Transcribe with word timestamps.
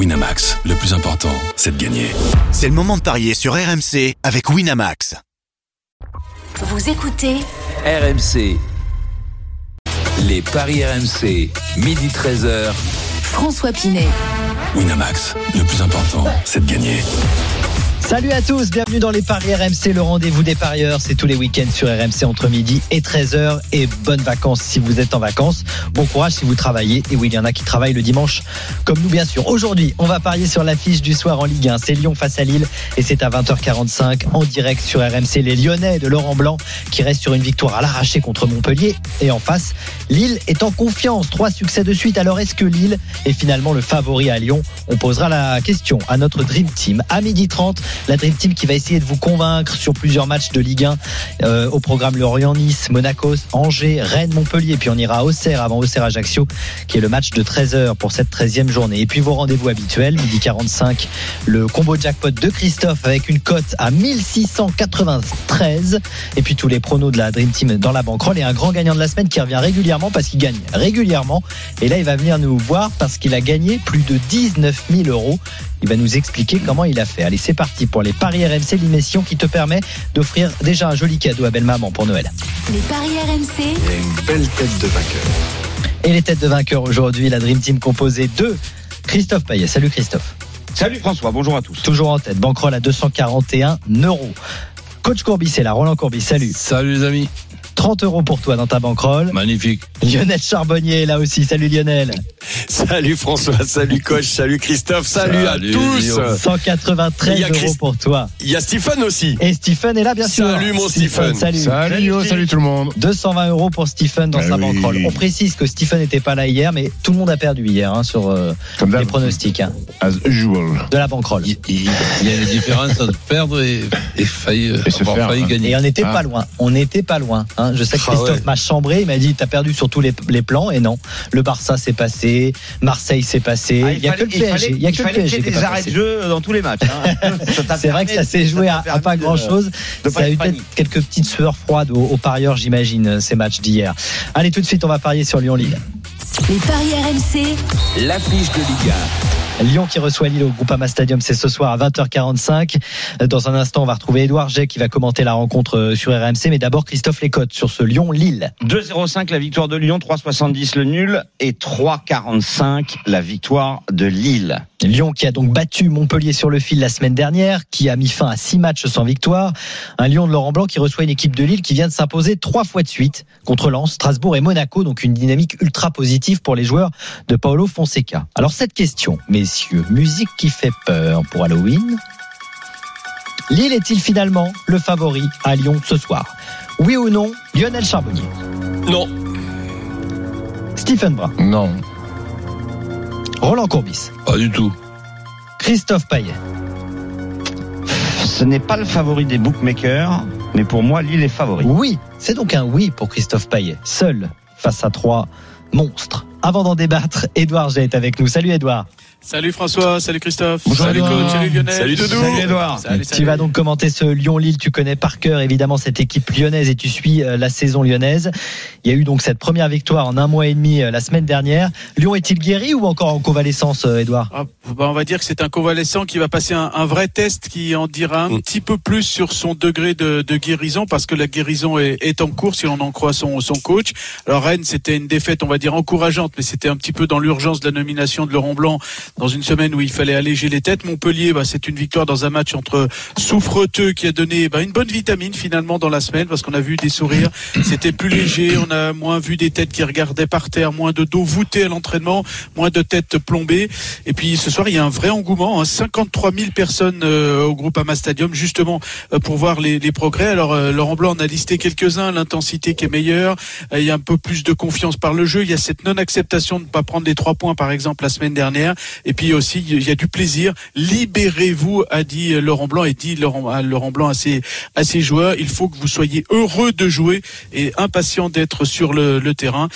Winamax, 0.00 0.56
le 0.64 0.74
plus 0.76 0.94
important, 0.94 1.28
c'est 1.56 1.76
de 1.76 1.84
gagner. 1.84 2.06
C'est 2.52 2.68
le 2.68 2.72
moment 2.72 2.96
de 2.96 3.02
parier 3.02 3.34
sur 3.34 3.52
RMC 3.52 4.14
avec 4.22 4.48
Winamax. 4.48 5.14
Vous 6.62 6.88
écoutez 6.88 7.36
RMC. 7.84 8.56
Les 10.26 10.40
paris 10.40 10.82
RMC, 10.86 11.50
midi 11.76 12.08
13h. 12.08 12.72
François 13.20 13.72
Pinet. 13.72 14.08
Winamax, 14.74 15.34
le 15.54 15.64
plus 15.64 15.82
important, 15.82 16.24
c'est 16.46 16.64
de 16.64 16.72
gagner. 16.72 17.02
Salut 18.10 18.32
à 18.32 18.42
tous, 18.42 18.72
bienvenue 18.72 18.98
dans 18.98 19.12
les 19.12 19.22
Paris 19.22 19.54
RMC, 19.54 19.94
le 19.94 20.02
rendez-vous 20.02 20.42
des 20.42 20.56
parieurs. 20.56 21.00
C'est 21.00 21.14
tous 21.14 21.28
les 21.28 21.36
week-ends 21.36 21.70
sur 21.72 21.86
RMC 21.86 22.24
entre 22.24 22.48
midi 22.48 22.82
et 22.90 23.00
13h. 23.02 23.60
Et 23.70 23.86
bonnes 24.02 24.20
vacances 24.22 24.62
si 24.62 24.80
vous 24.80 24.98
êtes 24.98 25.14
en 25.14 25.20
vacances. 25.20 25.62
Bon 25.92 26.04
courage 26.04 26.32
si 26.32 26.44
vous 26.44 26.56
travaillez. 26.56 27.04
Et 27.12 27.14
oui, 27.14 27.28
il 27.28 27.34
y 27.34 27.38
en 27.38 27.44
a 27.44 27.52
qui 27.52 27.62
travaillent 27.62 27.92
le 27.92 28.02
dimanche, 28.02 28.42
comme 28.84 28.98
nous 28.98 29.08
bien 29.08 29.24
sûr. 29.24 29.46
Aujourd'hui, 29.46 29.94
on 29.98 30.06
va 30.06 30.18
parier 30.18 30.48
sur 30.48 30.64
l'affiche 30.64 31.02
du 31.02 31.14
soir 31.14 31.38
en 31.38 31.44
Ligue 31.44 31.68
1. 31.68 31.78
C'est 31.78 31.94
Lyon 31.94 32.16
face 32.16 32.40
à 32.40 32.42
Lille 32.42 32.66
et 32.96 33.02
c'est 33.02 33.22
à 33.22 33.30
20h45 33.30 34.22
en 34.32 34.42
direct 34.42 34.82
sur 34.82 34.98
RMC. 34.98 35.42
Les 35.42 35.54
Lyonnais 35.54 36.00
de 36.00 36.08
Laurent 36.08 36.34
Blanc 36.34 36.56
qui 36.90 37.04
restent 37.04 37.22
sur 37.22 37.34
une 37.34 37.42
victoire 37.42 37.76
à 37.76 37.80
l'arraché 37.80 38.20
contre 38.20 38.48
Montpellier. 38.48 38.96
Et 39.20 39.30
en 39.30 39.38
face, 39.38 39.72
Lille 40.08 40.40
est 40.48 40.64
en 40.64 40.72
confiance. 40.72 41.30
Trois 41.30 41.52
succès 41.52 41.84
de 41.84 41.92
suite. 41.92 42.18
Alors 42.18 42.40
est-ce 42.40 42.56
que 42.56 42.64
Lille 42.64 42.98
est 43.24 43.34
finalement 43.34 43.72
le 43.72 43.80
favori 43.80 44.30
à 44.30 44.40
Lyon? 44.40 44.62
On 44.88 44.96
posera 44.96 45.28
la 45.28 45.60
question 45.60 46.00
à 46.08 46.16
notre 46.16 46.42
Dream 46.42 46.68
Team 46.68 47.04
à 47.08 47.20
midi 47.20 47.46
30 47.46 47.80
la 48.08 48.16
Dream 48.16 48.34
Team 48.34 48.54
qui 48.54 48.66
va 48.66 48.74
essayer 48.74 49.00
de 49.00 49.04
vous 49.04 49.16
convaincre 49.16 49.74
sur 49.74 49.92
plusieurs 49.92 50.26
matchs 50.26 50.50
de 50.50 50.60
Ligue 50.60 50.84
1 50.84 50.96
euh, 51.42 51.70
au 51.70 51.80
programme 51.80 52.16
Lorient-Nice, 52.16 52.90
Monaco, 52.90 53.34
Angers, 53.52 54.02
Rennes, 54.02 54.34
Montpellier. 54.34 54.76
Puis 54.76 54.90
on 54.90 54.96
ira 54.96 55.18
à 55.18 55.24
Auxerre 55.24 55.62
avant 55.62 55.78
Auxerre-Ajaccio 55.78 56.46
qui 56.86 56.98
est 56.98 57.00
le 57.00 57.08
match 57.08 57.30
de 57.30 57.42
13h 57.42 57.94
pour 57.94 58.12
cette 58.12 58.30
13e 58.30 58.68
journée. 58.68 59.00
Et 59.00 59.06
puis 59.06 59.20
vos 59.20 59.34
rendez-vous 59.34 59.68
habituels, 59.68 60.14
midi 60.14 60.40
45, 60.40 61.08
le 61.46 61.66
combo 61.66 61.96
jackpot 61.96 62.30
de 62.30 62.48
Christophe 62.48 63.04
avec 63.04 63.28
une 63.28 63.40
cote 63.40 63.74
à 63.78 63.90
1693. 63.90 66.00
Et 66.36 66.42
puis 66.42 66.56
tous 66.56 66.68
les 66.68 66.80
pronos 66.80 67.10
de 67.10 67.18
la 67.18 67.30
Dream 67.30 67.50
Team 67.50 67.76
dans 67.76 67.92
la 67.92 68.02
banquerolle 68.02 68.38
et 68.38 68.42
un 68.42 68.52
grand 68.52 68.72
gagnant 68.72 68.94
de 68.94 68.98
la 68.98 69.08
semaine 69.08 69.28
qui 69.28 69.40
revient 69.40 69.56
régulièrement 69.56 70.10
parce 70.10 70.28
qu'il 70.28 70.40
gagne 70.40 70.58
régulièrement. 70.72 71.42
Et 71.80 71.88
là, 71.88 71.98
il 71.98 72.04
va 72.04 72.16
venir 72.16 72.38
nous 72.38 72.58
voir 72.58 72.90
parce 72.98 73.18
qu'il 73.18 73.34
a 73.34 73.40
gagné 73.40 73.78
plus 73.84 74.02
de 74.02 74.18
19 74.28 74.84
000 74.90 75.08
euros. 75.08 75.38
Il 75.82 75.88
va 75.88 75.96
nous 75.96 76.16
expliquer 76.16 76.60
comment 76.64 76.84
il 76.84 77.00
a 77.00 77.06
fait. 77.06 77.22
Allez, 77.22 77.38
c'est 77.38 77.54
parti 77.54 77.86
pour 77.90 78.02
les 78.02 78.12
paris 78.12 78.46
RMC, 78.46 78.78
l'émission 78.80 79.22
qui 79.22 79.36
te 79.36 79.46
permet 79.46 79.80
d'offrir 80.14 80.50
déjà 80.62 80.88
un 80.88 80.94
joli 80.94 81.18
cadeau 81.18 81.44
à 81.44 81.50
belle 81.50 81.64
maman 81.64 81.90
pour 81.90 82.06
Noël. 82.06 82.30
Les 82.72 82.78
paris 82.80 83.18
RMC. 83.26 83.60
Et 83.60 83.96
une 83.96 84.26
belle 84.26 84.48
tête 84.48 84.78
de 84.78 84.86
vainqueur. 84.86 85.22
Et 86.04 86.12
les 86.12 86.22
têtes 86.22 86.40
de 86.40 86.48
vainqueurs 86.48 86.82
aujourd'hui, 86.82 87.28
la 87.28 87.38
Dream 87.38 87.60
Team 87.60 87.78
composée 87.78 88.28
de 88.36 88.56
Christophe 89.06 89.44
Payet. 89.44 89.66
Salut 89.66 89.90
Christophe. 89.90 90.34
Salut 90.74 90.98
François, 90.98 91.30
bonjour 91.32 91.56
à 91.56 91.62
tous. 91.62 91.82
Toujours 91.82 92.10
en 92.10 92.18
tête, 92.18 92.38
Banquerolle 92.38 92.74
à 92.74 92.80
241 92.80 93.78
euros. 94.04 94.32
Coach 95.02 95.22
Courbis 95.22 95.52
est 95.56 95.62
là, 95.62 95.72
Roland 95.72 95.96
Courbis, 95.96 96.20
salut. 96.20 96.52
Salut 96.54 96.94
les 96.94 97.04
amis. 97.04 97.28
30 97.80 98.04
euros 98.04 98.22
pour 98.22 98.38
toi 98.42 98.56
dans 98.56 98.66
ta 98.66 98.78
banquerolle. 98.78 99.30
Magnifique. 99.32 99.80
Lionel 100.02 100.38
Charbonnier 100.38 101.02
est 101.02 101.06
là 101.06 101.18
aussi. 101.18 101.46
Salut 101.46 101.68
Lionel. 101.68 102.10
Salut 102.68 103.16
François, 103.16 103.64
salut 103.66 104.00
coach, 104.02 104.26
salut 104.26 104.58
Christophe, 104.58 105.06
salut, 105.06 105.44
Salut, 105.46 105.68
à 105.70 105.72
tous. 105.72 105.98
Lyon. 106.00 106.36
193 106.38 107.34
Il 107.38 107.40
y 107.40 107.44
a 107.44 107.48
euros 107.48 107.58
Christ- 107.58 107.78
pour 107.78 107.96
toi. 107.96 108.28
Il 108.42 108.50
y 108.50 108.56
a 108.56 108.60
Stephen 108.60 109.02
aussi. 109.02 109.34
Et 109.40 109.54
Stephen 109.54 109.96
est 109.96 110.04
là, 110.04 110.14
bien 110.14 110.28
sûr. 110.28 110.46
Salut, 110.46 110.74
mon 110.74 110.88
Stephen. 110.90 111.34
Salut. 111.34 111.58
Salut, 111.58 112.02
Yo, 112.02 112.22
salut 112.22 112.46
tout 112.46 112.56
le 112.56 112.62
monde. 112.62 112.92
220 112.98 113.48
euros 113.48 113.70
pour 113.70 113.88
Stephen 113.88 114.30
dans 114.30 114.40
Eh 114.40 114.48
sa 114.48 114.56
oui. 114.56 114.60
banquerolle. 114.60 114.98
On 115.06 115.10
précise 115.12 115.54
que 115.54 115.64
Stephen 115.64 116.00
n'était 116.00 116.20
pas 116.20 116.34
là 116.34 116.46
hier, 116.46 116.74
mais 116.74 116.90
tout 117.02 117.12
le 117.12 117.18
monde 117.18 117.30
a 117.30 117.38
perdu 117.38 117.64
hier 117.66 117.94
hein, 117.94 118.02
sur 118.02 118.28
euh, 118.28 118.52
les 118.98 119.06
pronostics 119.06 119.60
hein, 119.60 119.72
As 120.00 120.12
usual. 120.26 120.86
de 120.90 120.98
la 120.98 121.08
banquerolle. 121.08 121.44
Il, 121.46 121.56
il- 121.68 121.90
il 122.20 122.28
y 122.28 122.32
a 122.32 122.36
une 122.36 122.44
différence 122.44 123.00
entre 123.00 123.16
perdre 123.26 123.62
et, 123.62 123.80
et 124.18 124.24
failli, 124.26 124.74
Et 124.84 124.90
se 124.90 125.00
avoir 125.00 125.16
faire, 125.16 125.28
failli 125.30 125.44
hein. 125.44 125.46
gagner. 125.46 125.70
Et 125.70 125.76
on 125.76 125.80
n'était 125.80 126.02
Ah. 126.04 126.12
pas 126.12 126.22
loin. 126.22 126.44
On 126.58 126.70
n'était 126.70 127.02
pas 127.02 127.18
loin. 127.18 127.46
hein. 127.56 127.69
Je 127.74 127.84
sais 127.84 127.96
que 127.98 128.02
Ah 128.06 128.10
Christophe 128.12 128.36
ouais. 128.38 128.42
m'a 128.44 128.56
chambré. 128.56 129.00
Il 129.02 129.06
m'a 129.06 129.18
dit 129.18 129.34
T'as 129.34 129.46
perdu 129.46 129.72
sur 129.74 129.88
tous 129.88 130.00
les, 130.00 130.12
les 130.28 130.42
plans. 130.42 130.70
Et 130.70 130.80
non. 130.80 130.98
Le 131.32 131.42
Barça 131.42 131.76
s'est 131.76 131.92
passé. 131.92 132.52
Marseille 132.80 133.22
s'est 133.22 133.40
passé. 133.40 133.82
Ah, 133.84 133.92
il 133.92 134.00
n'y 134.00 134.08
a 134.08 134.12
que 134.12 134.20
le 134.22 134.26
PSG. 134.28 134.70
Il 134.70 134.78
y 134.82 134.86
a 134.86 134.92
que 134.92 135.02
le 135.02 135.08
PSG. 135.10 135.38
est 135.38 135.40
des 135.42 135.56
arrêts 135.58 135.76
passé. 135.78 135.90
de 135.90 135.94
jeu 135.96 136.20
dans 136.28 136.40
tous 136.40 136.52
les 136.52 136.62
matchs. 136.62 136.80
hein. 137.22 137.32
C'est 137.78 137.88
vrai 137.88 138.04
que 138.06 138.12
ça 138.12 138.24
s'est 138.24 138.46
joué 138.46 138.68
à, 138.68 138.82
pas 139.02 139.16
grand 139.16 139.36
chose. 139.36 139.70
de 140.04 140.10
Ça 140.10 140.20
a 140.20 140.28
eu 140.28 140.32
être 140.32 140.38
peut-être 140.38 140.60
quelques 140.74 141.00
petites 141.02 141.26
sueurs 141.26 141.56
froides 141.56 141.90
aux, 141.90 142.00
aux 142.12 142.16
parieurs, 142.16 142.56
j'imagine, 142.56 143.20
ces 143.20 143.36
matchs 143.36 143.60
d'hier. 143.60 143.94
Allez, 144.34 144.50
tout 144.50 144.60
de 144.60 144.66
suite, 144.66 144.84
on 144.84 144.88
va 144.88 144.98
parier 144.98 145.24
sur 145.24 145.40
Lyon-Lille. 145.40 145.78
Les 146.48 146.56
paris 146.56 146.92
RMC. 146.94 147.56
L'affiche 148.06 148.50
de 148.52 148.58
Liga. 148.58 148.94
Lyon 149.62 149.86
qui 149.86 149.98
reçoit 149.98 150.28
Lille 150.28 150.44
au 150.44 150.48
Groupama 150.48 150.88
Stadium, 150.88 151.20
c'est 151.20 151.34
ce 151.34 151.48
soir 151.48 151.70
à 151.72 151.76
20h45. 151.76 152.76
Dans 153.26 153.48
un 153.48 153.54
instant, 153.54 153.82
on 153.82 153.86
va 153.86 153.94
retrouver 153.94 154.22
Édouard 154.22 154.48
Jay 154.48 154.66
qui 154.66 154.78
va 154.78 154.88
commenter 154.88 155.22
la 155.22 155.34
rencontre 155.34 155.76
euh, 155.76 155.94
sur 155.94 156.12
RMC. 156.12 156.48
Mais 156.48 156.58
d'abord, 156.58 156.84
Christophe 156.84 157.20
Lécotte 157.20 157.52
sur 157.52 157.70
ce 157.70 157.82
Lyon-Lille. 157.82 158.52
2,05 158.64 159.30
la 159.30 159.38
victoire 159.38 159.68
de 159.68 159.76
Lyon, 159.76 159.98
3,70 159.98 160.78
le 160.78 160.84
nul 160.84 161.24
et 161.40 161.52
3,45 161.52 162.96
la 163.06 163.20
victoire 163.20 163.82
de 163.90 164.06
Lille. 164.06 164.64
Lyon 164.82 165.12
qui 165.12 165.26
a 165.26 165.32
donc 165.32 165.52
battu 165.52 165.90
Montpellier 165.90 166.32
sur 166.32 166.48
le 166.48 166.58
fil 166.58 166.80
la 166.80 166.88
semaine 166.88 167.14
dernière, 167.14 167.68
qui 167.70 167.90
a 167.90 167.96
mis 167.96 168.08
fin 168.08 168.28
à 168.28 168.36
six 168.36 168.58
matchs 168.58 168.86
sans 168.86 169.04
victoire. 169.04 169.52
Un 169.98 170.08
Lyon 170.08 170.26
de 170.26 170.32
Laurent 170.32 170.52
Blanc 170.52 170.66
qui 170.66 170.78
reçoit 170.78 171.04
une 171.04 171.10
équipe 171.10 171.36
de 171.36 171.44
Lille 171.44 171.60
qui 171.60 171.74
vient 171.74 171.88
de 171.88 171.92
s'imposer 171.92 172.36
trois 172.36 172.64
fois 172.64 172.82
de 172.82 172.88
suite 172.88 173.26
contre 173.44 173.70
Lens, 173.70 173.92
Strasbourg 173.92 174.36
et 174.36 174.40
Monaco. 174.40 174.82
Donc 174.82 175.02
une 175.02 175.12
dynamique 175.12 175.60
ultra 175.60 175.90
positive 175.90 176.40
pour 176.40 176.56
les 176.56 176.64
joueurs 176.64 176.90
de 177.28 177.36
Paolo 177.36 177.66
Fonseca. 177.66 178.26
Alors 178.34 178.52
cette 178.52 178.72
question, 178.72 179.18
messieurs, 179.50 179.84
musique 179.90 180.28
qui 180.36 180.48
fait 180.48 180.70
peur 180.86 181.22
pour 181.28 181.42
Halloween. 181.42 181.96
Lille 183.50 183.72
est-il 183.72 183.98
finalement 183.98 184.52
le 184.66 184.78
favori 184.78 185.24
à 185.42 185.56
Lyon 185.56 185.80
ce 185.84 185.96
soir? 185.96 186.24
Oui 186.78 186.96
ou 186.96 187.10
non, 187.10 187.32
Lionel 187.56 187.84
Charbonnier? 187.84 188.22
Non. 188.88 189.08
Stephen 190.76 191.16
Brun, 191.16 191.32
Non. 191.40 191.68
Roland 193.42 193.66
Courbis, 193.66 194.12
Pas 194.24 194.38
du 194.38 194.52
tout. 194.52 194.72
Christophe 195.58 196.06
Payet. 196.06 196.32
Ce 198.24 198.44
n'est 198.44 198.60
pas 198.60 198.76
le 198.76 198.84
favori 198.84 199.24
des 199.24 199.38
bookmakers, 199.38 200.22
mais 200.54 200.62
pour 200.62 200.84
moi, 200.84 201.02
Lille 201.02 201.24
est 201.24 201.28
favori. 201.28 201.64
Oui, 201.66 201.98
c'est 202.20 202.34
donc 202.34 202.54
un 202.54 202.62
oui 202.62 202.92
pour 202.92 203.08
Christophe 203.08 203.48
Payet, 203.48 203.78
seul 203.82 204.30
face 204.56 204.84
à 204.84 204.90
trois 204.90 205.26
monstres. 205.72 206.24
Avant 206.40 206.62
d'en 206.62 206.76
débattre, 206.76 207.26
Édouard 207.34 207.70
G 207.70 207.82
est 207.82 207.96
avec 207.96 208.20
nous. 208.20 208.28
Salut 208.28 208.50
Édouard. 208.50 208.86
Salut 209.22 209.52
François, 209.52 210.00
salut 210.00 210.18
Christophe, 210.18 210.62
Bonjour, 210.66 210.86
salut 210.86 210.98
Edouard. 211.00 211.10
coach, 211.24 211.30
salut 211.32 211.50
Lionel, 211.50 211.74
Salut 211.74 211.94
Doudou. 211.94 212.08
Salut 212.20 212.38
Edouard. 212.40 212.78
Salut, 212.80 213.04
Tu 213.06 213.24
vas 213.24 213.36
donc 213.36 213.52
commenter 213.52 213.90
ce 213.90 214.06
Lyon-Lille. 214.06 214.56
Tu 214.56 214.70
connais 214.70 214.96
par 214.96 215.20
cœur 215.20 215.40
évidemment 215.40 215.76
cette 215.76 216.00
équipe 216.00 216.28
lyonnaise 216.30 216.70
et 216.70 216.74
tu 216.74 216.88
suis 216.88 217.22
euh, 217.22 217.36
la 217.36 217.50
saison 217.50 217.82
lyonnaise. 217.82 218.30
Il 218.82 218.90
y 218.90 218.94
a 218.94 218.96
eu 218.96 219.04
donc 219.04 219.20
cette 219.20 219.38
première 219.38 219.68
victoire 219.68 220.06
en 220.08 220.16
un 220.16 220.26
mois 220.26 220.46
et 220.46 220.54
demi 220.54 220.82
euh, 220.82 220.90
la 220.90 221.00
semaine 221.00 221.26
dernière. 221.26 221.70
Lyon 221.98 222.14
est-il 222.14 222.38
guéri 222.38 222.72
ou 222.72 222.86
encore 222.86 223.12
en 223.12 223.18
convalescence, 223.20 223.84
euh, 223.84 223.98
Édouard 223.98 224.30
Ah, 224.34 224.44
bah, 224.74 224.88
on 224.88 224.92
va 224.94 225.04
dire 225.04 225.18
que 225.18 225.24
c'est 225.24 225.42
un 225.42 225.50
convalescent 225.50 226.06
qui 226.06 226.16
va 226.18 226.28
passer 226.28 226.54
un, 226.54 226.70
un 226.74 226.86
vrai 226.86 227.06
test 227.06 227.50
qui 227.50 227.76
en 227.76 227.86
dira 227.86 228.24
un 228.24 228.30
Mm. 228.30 228.40
petit 228.40 228.60
peu 228.62 228.78
plus 228.78 229.02
sur 229.02 229.32
son 229.34 229.54
degré 229.54 229.92
de, 229.94 230.22
de 230.22 230.36
guérison 230.38 230.86
parce 230.86 231.04
que 231.06 231.14
la 231.14 231.26
guérison 231.26 231.78
est, 231.78 231.98
est 232.00 232.20
en 232.22 232.28
cours 232.28 232.54
si 232.54 232.66
on 232.66 232.80
en 232.80 232.90
croit 232.90 233.12
son, 233.12 233.38
son 233.40 233.54
coach. 233.54 233.92
Alors 234.26 234.42
Rennes, 234.44 234.64
c'était 234.64 234.96
une 234.96 235.06
défaite, 235.08 235.42
on 235.42 235.46
va 235.46 235.58
dire 235.58 235.74
encourageante, 235.74 236.32
mais 236.38 236.42
c'était 236.42 236.68
un 236.68 236.76
petit 236.76 236.92
peu 236.92 237.06
dans 237.06 237.18
l'urgence 237.18 237.60
de 237.60 237.66
la 237.66 237.72
nomination 237.72 238.24
de 238.26 238.32
Laurent 238.32 238.54
Blanc 238.54 238.78
dans 239.18 239.28
une 239.28 239.42
semaine 239.42 239.74
où 239.74 239.80
il 239.80 239.90
fallait 239.90 240.14
alléger 240.14 240.48
les 240.48 240.60
têtes. 240.60 240.84
Montpellier, 240.84 241.32
bah, 241.32 241.44
c'est 241.44 241.68
une 241.68 241.76
victoire 241.76 242.06
dans 242.06 242.24
un 242.24 242.30
match 242.30 242.54
entre 242.54 242.88
souffreteux 243.18 243.92
qui 243.92 244.06
a 244.06 244.12
donné 244.12 244.48
bah, 244.48 244.62
une 244.62 244.72
bonne 244.72 244.88
vitamine 244.88 245.34
finalement 245.34 245.78
dans 245.78 245.88
la 245.88 246.00
semaine 246.00 246.26
parce 246.26 246.42
qu'on 246.42 246.54
a 246.54 246.60
vu 246.60 246.76
des 246.76 246.88
sourires, 246.88 247.30
c'était 247.64 247.92
plus 247.92 248.08
léger, 248.08 248.56
on 248.56 248.70
a 248.70 248.92
moins 248.92 249.18
vu 249.18 249.36
des 249.36 249.50
têtes 249.50 249.72
qui 249.72 249.84
regardaient 249.84 250.26
par 250.26 250.50
terre, 250.50 250.72
moins 250.72 250.92
de 250.92 251.04
dos 251.04 251.24
voûté 251.24 251.64
à 251.64 251.68
l'entraînement, 251.68 252.24
moins 252.56 252.70
de 252.70 252.82
têtes 252.82 253.18
plombées. 253.18 253.68
Et 254.06 254.12
puis 254.12 254.36
ce 254.36 254.50
soir, 254.50 254.68
il 254.68 254.74
y 254.74 254.78
a 254.78 254.84
un 254.84 254.90
vrai 254.90 255.10
engouement, 255.10 255.60
hein, 255.60 255.64
53 255.64 256.32
000 256.32 256.50
personnes 256.52 257.00
euh, 257.02 257.44
au 257.44 257.54
groupe 257.54 257.76
Ama 257.78 257.94
Stadium 257.94 258.34
justement 258.34 258.80
euh, 259.12 259.18
pour 259.18 259.36
voir 259.36 259.60
les, 259.60 259.78
les 259.78 259.92
progrès. 259.92 260.26
Alors 260.26 260.52
euh, 260.52 260.72
Laurent 260.72 260.96
Blanc 260.96 261.12
en 261.12 261.18
a 261.18 261.26
listé 261.26 261.58
quelques-uns, 261.58 262.12
l'intensité 262.12 262.74
qui 262.74 262.84
est 262.84 262.88
meilleure, 262.88 263.36
euh, 263.72 263.80
il 263.80 263.84
y 263.84 263.90
a 263.90 263.94
un 263.94 263.98
peu 263.98 264.16
plus 264.16 264.44
de 264.44 264.52
confiance 264.52 264.96
par 264.96 265.14
le 265.14 265.24
jeu, 265.24 265.42
il 265.42 265.50
y 265.50 265.54
a 265.54 265.56
cette 265.56 265.84
non-acceptation 265.84 266.58
de 266.58 266.64
ne 266.64 266.68
pas 266.68 266.82
prendre 266.82 267.06
les 267.06 267.14
trois 267.14 267.34
points 267.34 267.54
par 267.54 267.70
exemple 267.70 268.04
la 268.04 268.10
semaine 268.10 268.34
dernière. 268.34 268.74
Et 269.04 269.12
puis 269.12 269.32
aussi, 269.32 269.64
il 269.68 269.82
y 269.86 269.90
a 269.90 269.94
du 269.94 270.08
plaisir. 270.08 270.52
Libérez-vous, 270.74 271.84
a 271.90 272.04
dit 272.04 272.40
Laurent 272.40 272.68
Blanc 272.68 272.84
et 272.84 272.94
dit 272.94 273.16
Laurent, 273.16 273.60
Laurent 273.62 273.90
Blanc 273.90 274.08
à 274.08 274.14
ses, 274.14 274.42
à 274.74 274.84
ses 274.84 275.00
joueurs. 275.00 275.34
Il 275.38 275.48
faut 275.48 275.68
que 275.68 275.76
vous 275.76 275.88
soyez 275.88 276.24
heureux 276.30 276.72
de 276.72 276.88
jouer 276.88 277.22
et 277.52 277.72
impatient 277.78 278.28
d'être 278.28 278.64
sur 278.64 278.92
le, 278.92 279.18
le 279.18 279.34
terrain. 279.34 279.68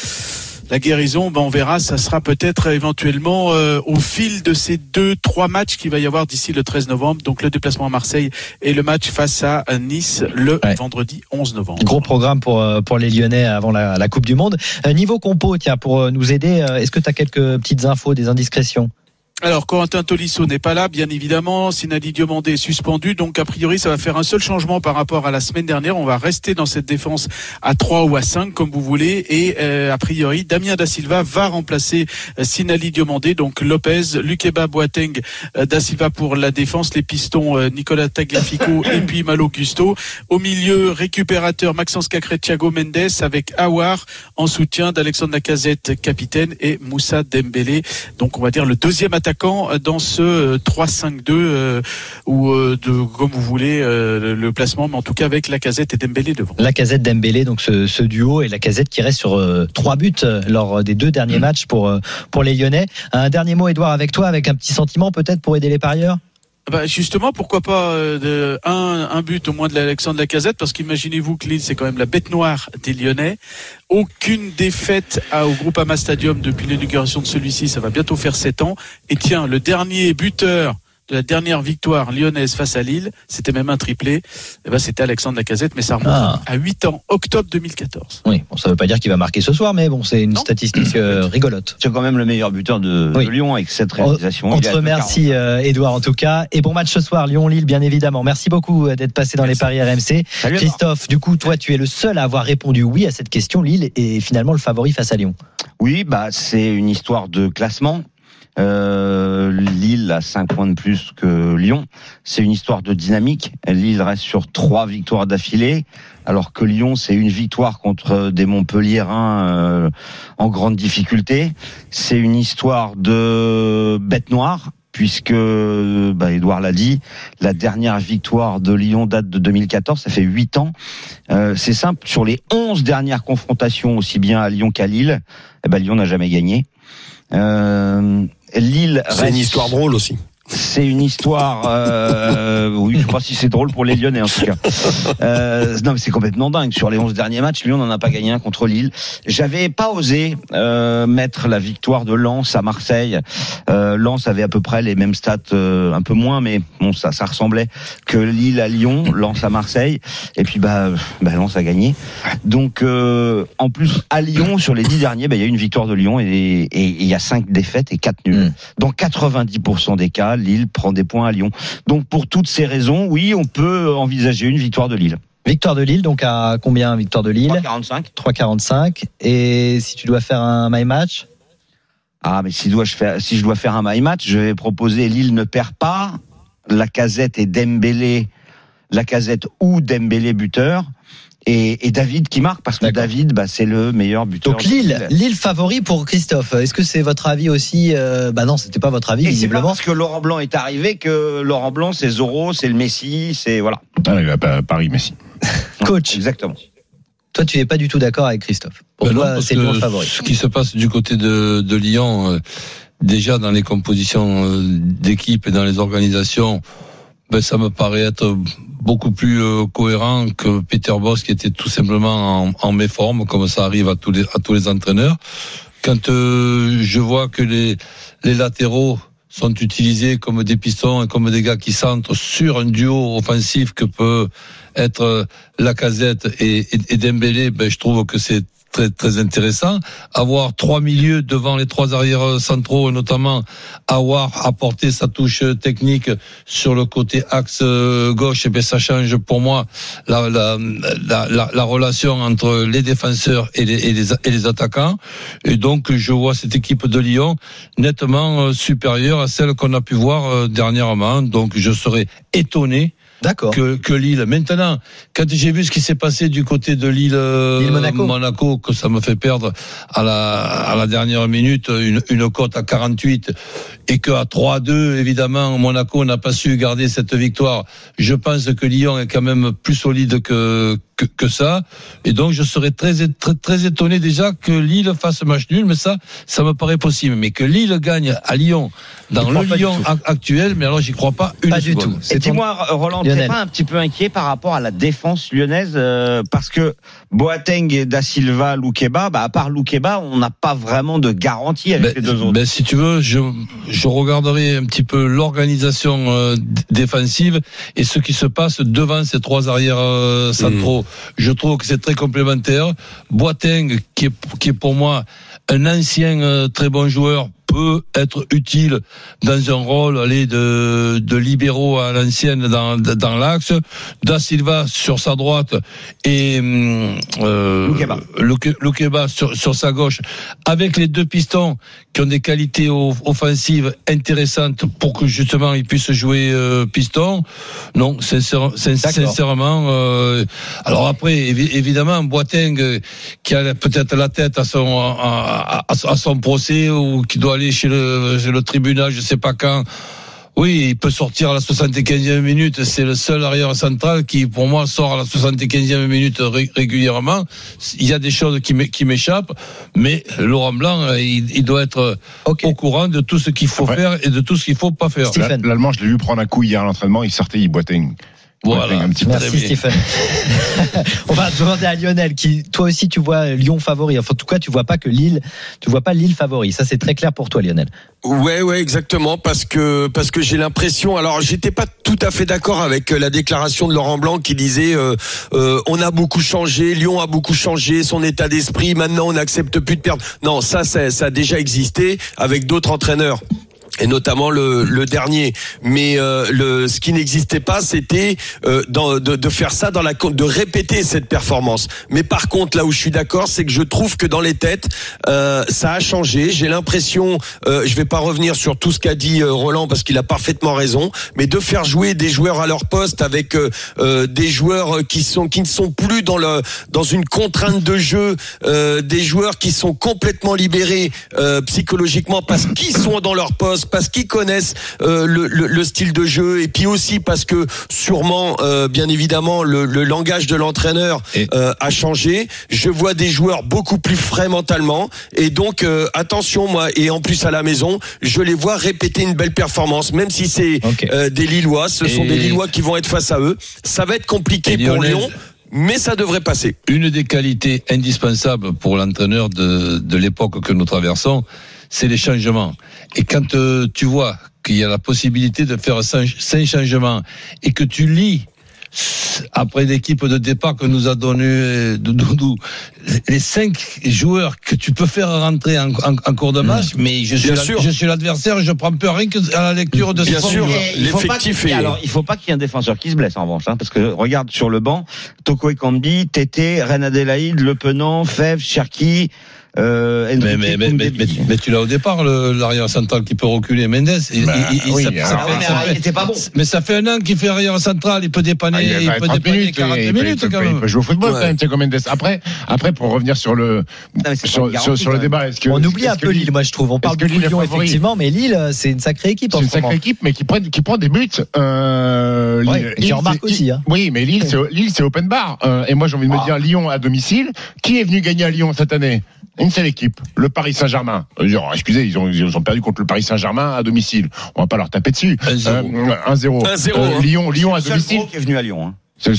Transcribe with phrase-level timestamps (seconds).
[0.71, 5.15] La guérison, ben on verra, ça sera peut-être éventuellement euh, au fil de ces deux,
[5.15, 7.21] trois matchs qu'il va y avoir d'ici le 13 novembre.
[7.23, 8.31] Donc le déplacement à Marseille
[8.63, 10.75] et le match face à Nice le Ouais.
[10.75, 11.85] vendredi 11 novembre.
[11.85, 14.57] Gros programme pour, euh, pour les Lyonnais avant la, la Coupe du Monde.
[14.87, 18.29] Euh, niveau compo, tiens, pour nous aider, est-ce que tu as quelques petites infos, des
[18.29, 18.89] indiscrétions?
[19.45, 21.71] Alors, Corentin Tolisso n'est pas là, bien évidemment.
[21.71, 23.15] Sinali Diomandé est suspendu.
[23.15, 25.99] Donc, a priori, ça va faire un seul changement par rapport à la semaine dernière.
[25.99, 27.29] On va rester dans cette défense
[27.61, 29.27] à 3 ou à 5, comme vous voulez.
[29.29, 32.07] Et, euh, a priori, Damien Da Silva va remplacer
[32.39, 33.35] euh, Sinali Diomandé.
[33.35, 35.21] Donc, Lopez, Lukeba Boateng,
[35.59, 36.95] euh, Da Silva pour la défense.
[36.95, 39.95] Les pistons, euh, Nicolas Tagliafico et puis Malo Gusto.
[40.31, 44.07] Au milieu, récupérateur Maxence Cacré, Thiago Mendes avec Awar
[44.37, 47.83] en soutien d'Alexandre Lacazette, capitaine, et Moussa Dembélé.
[48.17, 49.34] Donc, on va dire le deuxième attaquant
[49.83, 51.83] dans ce euh, 3-5-2 euh,
[52.27, 55.95] ou euh, de comme vous voulez euh, le placement, mais en tout cas avec Lacazette
[55.95, 56.55] et Dembélé devant.
[56.59, 59.97] La casette Dembélé, donc ce, ce duo et la casette qui reste sur euh, trois
[59.97, 61.99] buts euh, lors des deux derniers matchs pour euh,
[62.31, 62.87] pour les Lyonnais.
[63.13, 66.19] Un dernier mot, Edouard, avec toi, avec un petit sentiment peut-être pour aider les parieurs?
[66.71, 71.47] Bah justement, pourquoi pas euh, un, but au moins de l'Alexandre Lacazette, parce qu'imaginez-vous que
[71.47, 73.37] Lille, c'est quand même la bête noire des Lyonnais.
[73.91, 78.63] Aucune défaite à, au Groupama Stadium depuis l'inauguration de celui-ci, ça va bientôt faire sept
[78.63, 78.77] ans.
[79.11, 80.77] Et tiens, le dernier buteur
[81.11, 84.23] de la dernière victoire lyonnaise face à Lille, c'était même un triplé,
[84.65, 86.41] eh ben, c'était Alexandre Lacazette, mais ça remonte Ah.
[86.47, 88.23] à 8 ans, octobre 2014.
[88.27, 90.33] Oui, bon, ça veut pas dire qu'il va marquer ce soir, mais bon, c'est une
[90.33, 90.41] Non.
[90.41, 91.77] statistique euh, rigolote.
[91.83, 93.27] C'est quand même le meilleur buteur de, Oui.
[93.27, 94.49] de Lyon avec cette On, réalisation.
[94.51, 95.33] on Il te remercie, 2,40.
[95.33, 96.47] euh, Edouard, en tout cas.
[96.53, 98.23] Et bon match ce soir, Lyon-Lille, bien évidemment.
[98.23, 99.99] Merci beaucoup euh, d'être passé dans les paris RMC.
[99.99, 100.59] Salut, Edouard.
[100.59, 103.61] Christophe, du coup, toi, tu es le seul à avoir répondu oui à cette question.
[103.61, 105.35] Lille est finalement le favori face à Lyon.
[105.81, 108.03] Oui, bah c'est une histoire de classement.
[108.59, 111.87] Euh, Lille a 5 points de plus que Lyon.
[112.23, 113.53] C'est une histoire de dynamique.
[113.67, 115.85] Lille reste sur trois victoires d'affilée,
[116.25, 119.91] alors que Lyon c'est une victoire contre des Montpelliérains euh,
[120.39, 121.53] en grande difficulté.
[121.91, 124.71] C'est une histoire de bête noire.
[124.93, 127.01] Puisque, bah, Edouard l'a dit,
[127.41, 130.73] la dernière victoire de Lyon date de 2014, ça fait 8 ans.
[131.33, 135.21] Euh, c'est simple, sur les 11 dernières confrontations, aussi bien à Lyon qu'à Lille,
[135.67, 136.65] eh ben, Lyon n'a jamais gagné.
[137.35, 140.17] Euh, Lille C'est une histoire drôle aussi.
[140.47, 141.63] C'est une histoire.
[141.67, 144.55] Euh, oui, je sais pas si c'est drôle pour les Lyonnais en tout cas.
[145.23, 146.73] Euh, non, mais c'est complètement dingue.
[146.73, 148.91] Sur les 11 derniers matchs, Lyon n'en a pas gagné un contre Lille.
[149.27, 153.19] J'avais pas osé euh, mettre la victoire de Lens à Marseille.
[153.71, 156.93] Euh, Lens avait à peu près les mêmes stats, euh, un peu moins, mais bon,
[156.93, 157.69] ça, ça ressemblait
[158.07, 160.01] que Lille à Lyon, Lens à Marseille.
[160.37, 160.91] Et puis bah,
[161.23, 161.95] bah Lens a gagné.
[162.45, 165.49] Donc euh, en plus à Lyon, sur les 10 derniers, bah, il y a eu
[165.49, 168.35] une victoire de Lyon et et- et il y a 5 défaites et 4 nuls.
[168.47, 168.53] Mm.
[168.79, 171.51] Dans 90% des cas, Lille prend des points à Lyon.
[171.87, 175.19] Donc pour toutes ces raisons, oui, on peut envisager une victoire de Lille.
[175.47, 178.13] Victoire de Lille, donc à combien victoire de Lille 45.
[178.17, 179.05] 3,45.
[179.21, 181.27] Et si tu dois faire un my match
[182.23, 184.55] Ah, mais si, dois je faire, si je dois faire un my match, je vais
[184.55, 186.15] proposer Lille ne perd pas,
[186.69, 188.29] la casette et Dembélé,
[188.91, 190.85] la casette ou Dembélé buteur.
[191.47, 192.87] Et, et David qui marque parce que.
[192.87, 194.53] David, bah, c'est le meilleur buteur.
[194.53, 196.55] Donc Lille, Lille favori pour Christophe.
[196.55, 199.33] Est-ce que c'est votre avis aussi euh, Bah non, c'était pas votre avis Et c'est
[199.33, 199.69] visiblement.
[199.69, 203.61] parce que Laurent Blanc est arrivé que Laurent Blanc c'est Zorro, c'est le Messi, c'est
[203.61, 203.83] voilà.
[204.07, 205.15] Ah, il va pas à Paris, Messi.
[205.85, 206.55] Coach, Exactement.
[207.35, 208.83] toi tu n'es pas du tout d'accord avec Christophe.
[208.97, 210.07] Pour Ben toi, c'est le favori.
[210.07, 212.39] Ce qui se passe du côté de, de Lyon, euh,
[213.03, 216.63] déjà dans les compositions euh, d'équipe et dans les organisations,
[217.35, 218.39] ben, ça me paraît être
[218.81, 223.49] beaucoup plus euh, cohérent que Peter Boss qui était tout simplement en, en méforme, comme
[223.49, 225.17] ça arrive à tous les, entraîneurs.
[225.83, 227.77] Quand euh, je vois que les,
[228.23, 232.67] les latéraux sont utilisés comme des pistons et comme des gars qui centrent sur un
[232.67, 234.29] duo offensif que peut
[234.77, 235.25] être euh,
[235.59, 238.45] Lacazette et, et, et Dembélé, ben, je trouve que c'est
[238.75, 239.79] très très intéressant.
[240.13, 243.45] Avoir trois milieux devant les trois arrières centraux, notamment
[243.87, 246.11] Awar apporter sa touche technique
[246.45, 249.67] sur le côté axe euh, gauche, et ben ça change pour moi
[250.09, 250.59] la, la,
[251.07, 254.97] la, la, la relation entre les défenseurs et les, et les, et les attaquants.
[255.45, 257.37] Et donc je vois cette équipe de Lyon
[257.79, 261.23] nettement euh, supérieure à celle qu'on a pu voir euh, dernièrement.
[261.23, 263.53] Donc je serais étonné D'accord.
[263.53, 264.25] que, que Lille.
[264.27, 264.79] Maintenant,
[265.15, 268.59] quand j'ai vu ce qui s'est passé du côté de Lille, euh, Lille-Monaco.
[268.59, 269.53] que ça me fait perdre
[269.89, 273.33] à la, à la dernière minute une, une cote à 48
[273.89, 277.65] et qu'à 3-2, évidemment, Monaco n'a pas su garder cette victoire.
[277.99, 281.63] Je pense que Lyon est quand même plus solide que, que, que ça.
[282.05, 285.75] Et donc, je serais très, très, très étonné déjà que Lille fasse match nul, mais
[285.75, 285.97] ça,
[286.27, 287.17] ça me paraît possible.
[287.17, 288.71] Mais que Lille gagne à Lyon,
[289.11, 291.95] dans le du Lyon actuel, mais alors j'y crois pas une Pas du seconde.
[291.95, 291.99] tout.
[292.11, 295.73] Et dis-moi, Roland, t'es pas un petit peu inquiet par rapport à la défense lyonnaise
[295.75, 296.75] euh, parce que
[297.15, 301.73] Boateng et Da Silva, Loukeba, bah à part Loukeba, on n'a pas vraiment de garantie
[301.73, 302.33] avec Ben, les deux autres.
[302.33, 303.21] ben, si tu veux, je,
[303.69, 306.35] je regarderai un petit peu l'organisation euh,
[306.73, 307.41] défensive
[307.77, 310.85] et ce qui se passe devant ces trois arrières euh, centraux.
[311.17, 312.73] Je trouve que c'est très complémentaire.
[313.13, 315.05] Boateng, qui est, qui est pour moi
[315.49, 318.81] un ancien euh, très bon joueur, peut être utile
[319.23, 323.53] dans un rôle allez, de, de libéraux à l'ancienne dans, dans l'axe.
[324.05, 325.55] Da Silva sur sa droite
[326.05, 327.69] et hum, euh,
[328.61, 330.01] Loukeba sur, sur sa gauche,
[330.47, 331.59] avec les deux pistons
[331.93, 337.23] qui ont des qualités offensives intéressantes pour que justement ils puissent jouer euh, piston.
[337.75, 339.67] Non, sincère- sincèrement.
[339.69, 340.25] euh,
[340.65, 342.81] alors après, évi- évidemment, Boateng euh,
[343.23, 347.34] qui a peut-être la tête à son à, à- à son procès ou qui doit
[347.35, 349.65] aller chez le, chez le tribunal, je sais pas quand.
[350.37, 352.65] Oui, il peut sortir à la 75e minute.
[352.65, 357.25] C'est le seul arrière central qui, pour moi, sort à la 75e minute ré- régulièrement.
[357.79, 359.31] Il y a des choses qui m'é- qui m'échappent,
[359.77, 361.99] mais Laurent Blanc, il, doit être
[362.43, 364.89] au courant de tout ce qu'il faut faire et de tout ce qu'il faut pas
[364.89, 365.07] faire.
[365.47, 367.75] L'Allemand, je l'ai vu prendre un coup hier à l'entraînement, il sortait, il boitait.
[367.75, 367.95] une-
[368.45, 368.81] Voilà.
[368.81, 369.11] un petit peu.
[369.11, 369.39] Merci.
[369.39, 369.73] Stephen.
[371.09, 373.99] On va demander à Lionel qui, toi aussi, tu vois Lyon favori.
[373.99, 375.21] Enfin, en tout cas, tu vois pas que Lille,
[375.61, 376.53] tu vois pas Lille favori.
[376.53, 377.69] Ça, c'est très clair pour toi, Lionel.
[378.05, 380.97] Ouais, ouais, exactement, parce que parce que j'ai l'impression.
[380.97, 384.35] Alors, j'étais pas tout à fait d'accord avec euh, la déclaration de Laurent Blanc qui
[384.35, 384.95] disait euh,
[385.33, 388.75] euh, on a beaucoup changé, Lyon a beaucoup changé, son état d'esprit.
[388.75, 390.05] Maintenant, on n'accepte plus de perdre.
[390.23, 393.21] Non, ça, ça, ça a déjà existé avec d'autres entraîneurs
[393.81, 395.33] et notamment le, le dernier.
[395.63, 398.17] Mais euh, le, ce qui n'existait pas, c'était
[398.47, 401.69] euh, de, de faire ça dans la de répéter cette performance.
[401.89, 404.35] Mais par contre, là où je suis d'accord, c'est que je trouve que dans les
[404.35, 404.69] têtes,
[405.09, 406.31] euh, ça a changé.
[406.31, 409.83] J'ai l'impression, euh, je vais pas revenir sur tout ce qu'a dit euh, Roland parce
[409.83, 414.07] qu'il a parfaitement raison, mais de faire jouer des joueurs à leur poste avec euh,
[414.07, 418.17] des joueurs qui sont qui ne sont plus dans le dans une contrainte de jeu,
[418.45, 420.91] des joueurs qui sont complètement libérés
[421.47, 425.93] psychologiquement parce qu'ils sont dans leur poste, parce qu'ils connaissent euh, le, le, le style
[425.93, 430.37] de jeu, et puis aussi parce que sûrement, euh, bien évidemment, le, le langage de
[430.37, 431.03] l'entraîneur
[431.33, 432.29] euh, a changé.
[432.51, 437.25] Je vois des joueurs beaucoup plus frais mentalement, et donc attention moi, et en plus
[437.25, 440.61] à la maison, je les vois répéter une belle performance, même si c'est
[441.11, 443.37] des Lillois, ce sont des Lillois qui vont être face à eux.
[443.65, 445.11] Ça va être compliqué pour Lyon.
[445.57, 446.57] Mais ça devrait passer.
[446.67, 451.23] une des qualités indispensables pour l'entraîneur de, de l'époque que nous traversons,
[451.75, 452.55] c'est les changements.
[452.95, 456.07] Et quand euh, tu vois qu'il y a la possibilité de faire cinq,
[456.47, 457.03] changements
[457.43, 458.27] et que tu lis
[459.33, 462.37] après l'équipe de départ que nous a donné Doudou,
[463.09, 463.53] les cinq
[463.85, 467.29] joueurs que tu peux faire rentrer en, en- en cours de match, mais je suis,
[467.29, 467.61] Bien la- sûr.
[467.63, 470.47] je suis l'adversaire, je prends peur rien que à la lecture de Bien ce sûr.
[470.77, 473.45] L'effectif Alors, il faut pas qu'il y ait un défenseur qui se blesse en revanche,
[473.49, 474.85] hein, parce que regarde sur le banc,
[475.25, 479.11] Toko Ekambi, Tété, Ren Adelaide, Le Penant, Fèvre, Cherki,
[479.59, 480.99] euh, Mais, mais, mais, mais, Koundébi.
[481.21, 483.69] mais- mais tu l'as au départ, le- l'arrière central qui peut reculer.
[483.69, 484.33] Mendes, il- mais
[484.83, 486.15] ça fait- il était pas bon.
[486.35, 489.07] Mais ça fait un an qu'il fait arrière central, il peut dépanner, Ah, il, peut
[489.07, 490.61] 30 dépanner minutes, 40 il peut- minutes quand peut- il même.
[490.61, 491.21] peut jouer au football Ouais.
[491.21, 491.77] quand même, Thiago Mendes.
[491.87, 493.65] Après, après, pour revenir sur le,
[494.25, 494.53] sur, le
[494.93, 494.99] même.
[495.01, 495.49] débat, est-ce que.
[495.51, 496.73] On oublie un peu Lille, moi, je trouve.
[496.73, 499.51] On parle de Lyon, effectivement, mais Lille, euh, c'est une sacrée équipe en C'est une
[499.51, 501.09] sacrée équipe, mais qui prend, qui prend des buts.
[501.37, 502.43] Euh,
[502.79, 503.63] Lille, remarque c'est- aussi, hein.
[503.69, 505.39] Oui, mais Lille, c'est, Lille, c'est open bar.
[505.45, 507.31] Euh, et moi, j'ai envie de me dire, Lyon à domicile.
[507.63, 509.03] Qui est venu gagner à Lyon cette année?
[509.39, 511.07] Une seule équipe, le Paris Saint-Germain.
[511.21, 514.09] Euh, excusez, ils ont, ils ont perdu contre le Paris Saint-Germain à domicile.
[514.37, 515.17] On va pas leur taper dessus.
[515.23, 515.75] 1-0.
[515.75, 516.45] Euh, 1-0.
[516.47, 517.01] 1-0, Euh, hein.
[517.03, 518.11] Lyon, Lyon à C'est le seul domicile.
[518.11, 518.67] qui est venu à Lyon.
[518.69, 518.75] hein.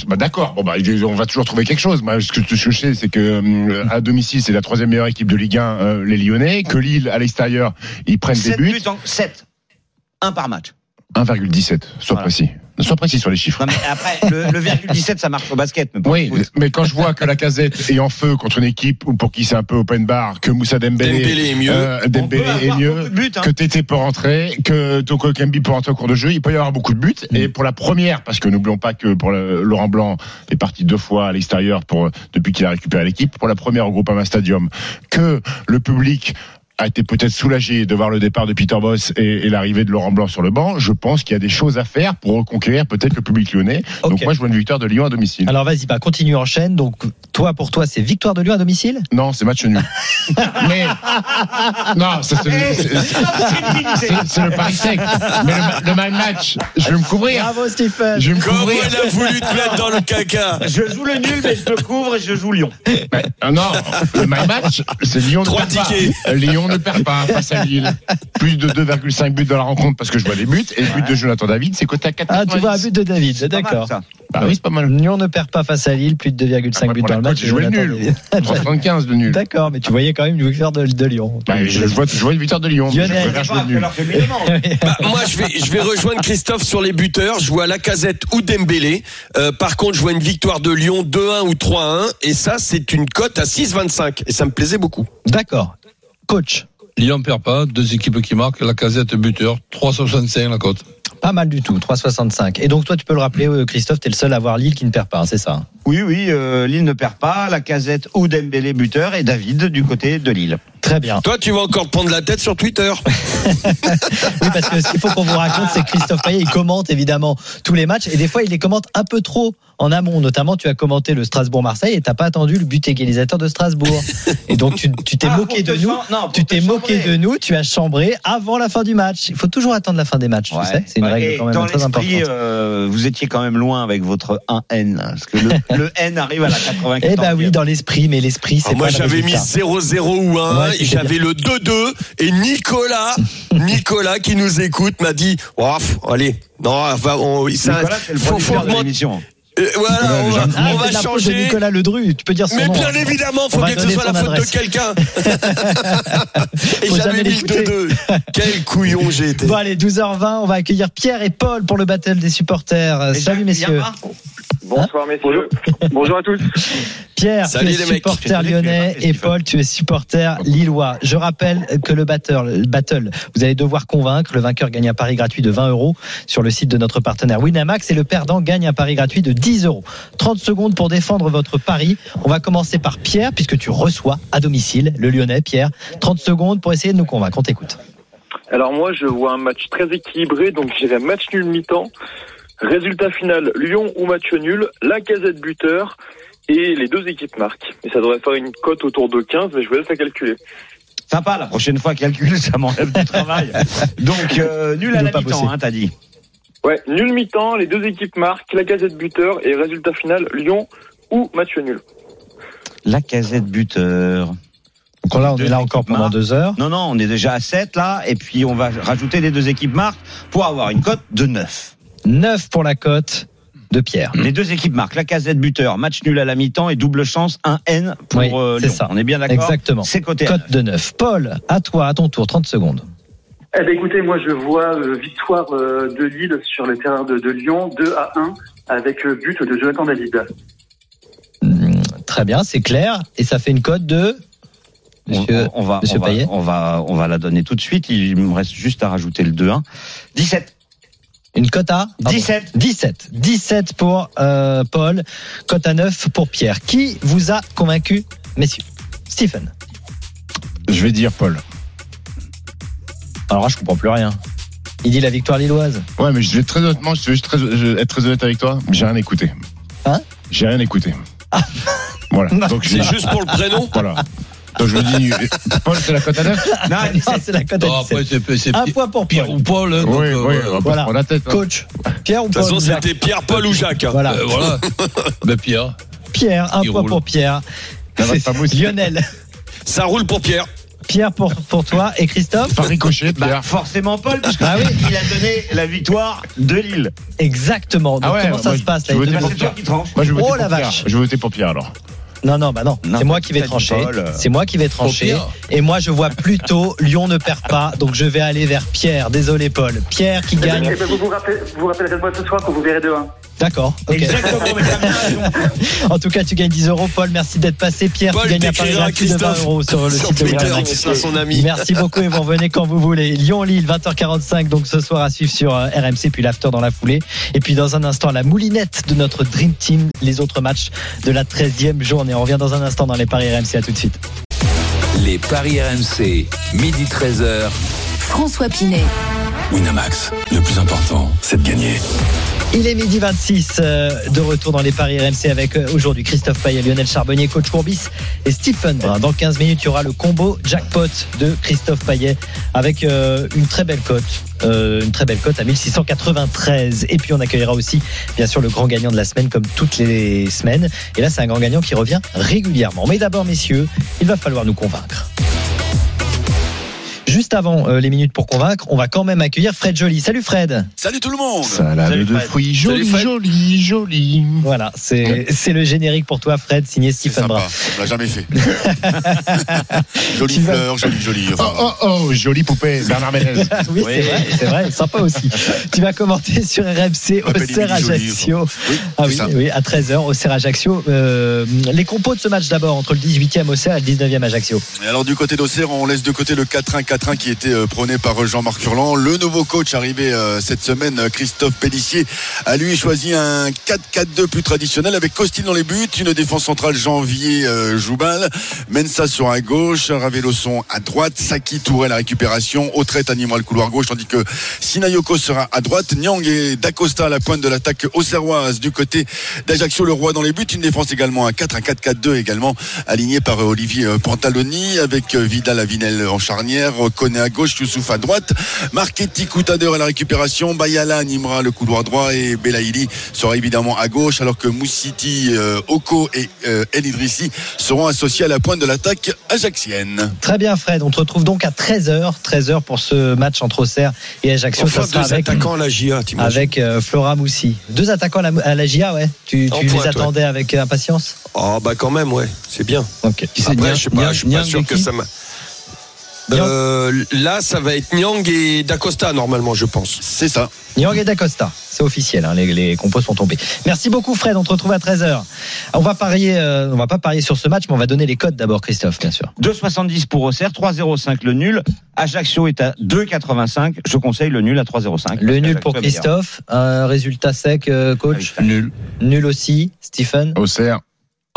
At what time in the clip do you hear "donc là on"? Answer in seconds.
215.03-215.35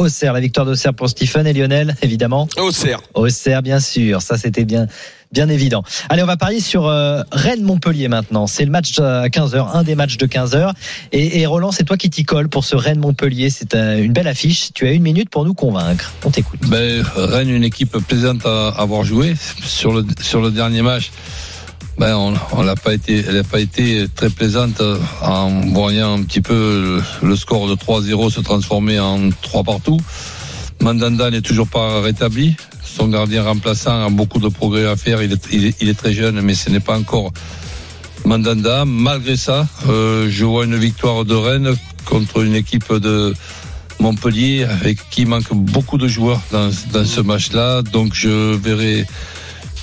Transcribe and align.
Auxerre, 0.01 0.33
la 0.33 0.39
victoire 0.39 0.65
d'Auxerre 0.65 0.95
pour 0.95 1.09
Stephen 1.09 1.45
et 1.49 1.53
Lionel, 1.53 1.97
évidemment. 2.03 2.49
Auxerre. 2.57 3.01
Auxerre, 3.15 3.63
bien 3.63 3.81
sûr. 3.81 4.23
Ça, 4.23 4.39
c'était 4.39 4.65
bien, 4.65 4.87
bien 5.33 5.49
évident. 5.49 5.83
Allez, 6.09 6.23
on 6.23 6.27
va 6.27 6.37
parier 6.37 6.61
sur 6.61 6.87
euh, 6.87 7.23
Rennes-Montpellier 7.33 8.07
maintenant. 8.07 8.47
C'est 8.47 8.65
le 8.65 8.71
match 8.71 8.97
à 9.01 9.27
15h, 9.27 9.75
un 9.75 9.83
des 9.83 9.97
matchs 9.97 10.17
de 10.17 10.27
15h. 10.27 10.73
Et, 11.11 11.41
et 11.41 11.47
Roland, 11.47 11.73
c'est 11.73 11.83
toi 11.83 11.97
qui 11.97 12.11
t'y 12.11 12.23
colle 12.23 12.49
pour 12.49 12.65
ce 12.65 12.77
Rennes-Montpellier. 12.77 13.51
C'est 13.51 13.75
euh, 13.75 14.01
une 14.01 14.13
belle 14.13 14.29
affiche. 14.29 14.73
Tu 14.73 14.87
as 14.87 14.93
une 14.93 15.03
minute 15.03 15.31
pour 15.31 15.45
nous 15.45 15.55
convaincre. 15.55 16.13
On 16.25 16.31
t'écoute. 16.31 16.61
Ben, 16.69 17.03
Rennes, 17.17 17.51
une 17.51 17.65
équipe 17.65 17.99
plaisante 17.99 18.47
à 18.47 18.69
avoir 18.69 19.03
joué. 19.03 19.35
Sur 19.65 19.93
le, 19.93 20.07
sur 20.21 20.41
le 20.41 20.53
dernier 20.53 20.83
match, 20.83 21.11
ben, 21.99 22.15
on, 22.15 22.75
pas 22.77 22.95
été, 22.95 23.25
elle 23.27 23.35
n'a 23.35 23.45
pas 23.45 23.59
été 23.59 24.07
très 24.15 24.31
plaisante 24.31 24.81
euh, 24.81 24.99
en 25.21 25.51
voyant 25.73 26.15
un 26.15 26.23
petit 26.23 26.41
peu 26.41 27.03
le, 27.23 27.37
score 27.37 27.69
de 27.69 27.75
3-0 27.75 28.31
se 28.31 28.41
transformer 28.41 29.01
en 29.01 29.31
3 29.43 29.65
partout. 29.65 29.99
Mandanda 30.81 31.31
n'est 31.31 31.41
toujours 31.41 31.67
pas 31.67 32.01
rétabli. 32.01 32.57
Son 32.85 33.09
gardien 33.09 33.43
remplaçant 33.43 34.07
a 34.07 34.11
beaucoup 34.11 34.39
de 34.39 34.49
progrès 34.49 34.87
à 34.87 34.95
faire. 34.95 35.21
Il 35.23 35.33
est, 35.89 35.99
très 35.99 36.13
jeune, 36.13 36.41
mais 36.41 36.55
ce 36.55 36.71
n'est 36.71 36.81
pas 36.81 36.97
encore 36.97 37.33
Mandanda. 38.25 38.85
Malgré 38.85 39.37
ça, 39.37 39.67
euh, 39.89 40.29
je 40.31 40.45
vois 40.45 40.67
une 40.67 40.77
victoire 40.77 41.25
de 41.25 41.35
Rennes 41.35 41.75
contre 42.05 42.43
une 42.45 42.55
équipe 42.55 42.93
de 42.93 43.35
Montpellier 43.99 44.65
avec 44.65 44.99
qui 45.11 45.27
manque 45.27 45.53
beaucoup 45.53 45.99
de 45.99 46.07
joueurs 46.07 46.43
dans 46.53 46.71
ce 46.71 47.21
match-là. 47.21 47.83
Donc 47.83 48.15
je 48.15 48.55
verrai 48.55 49.05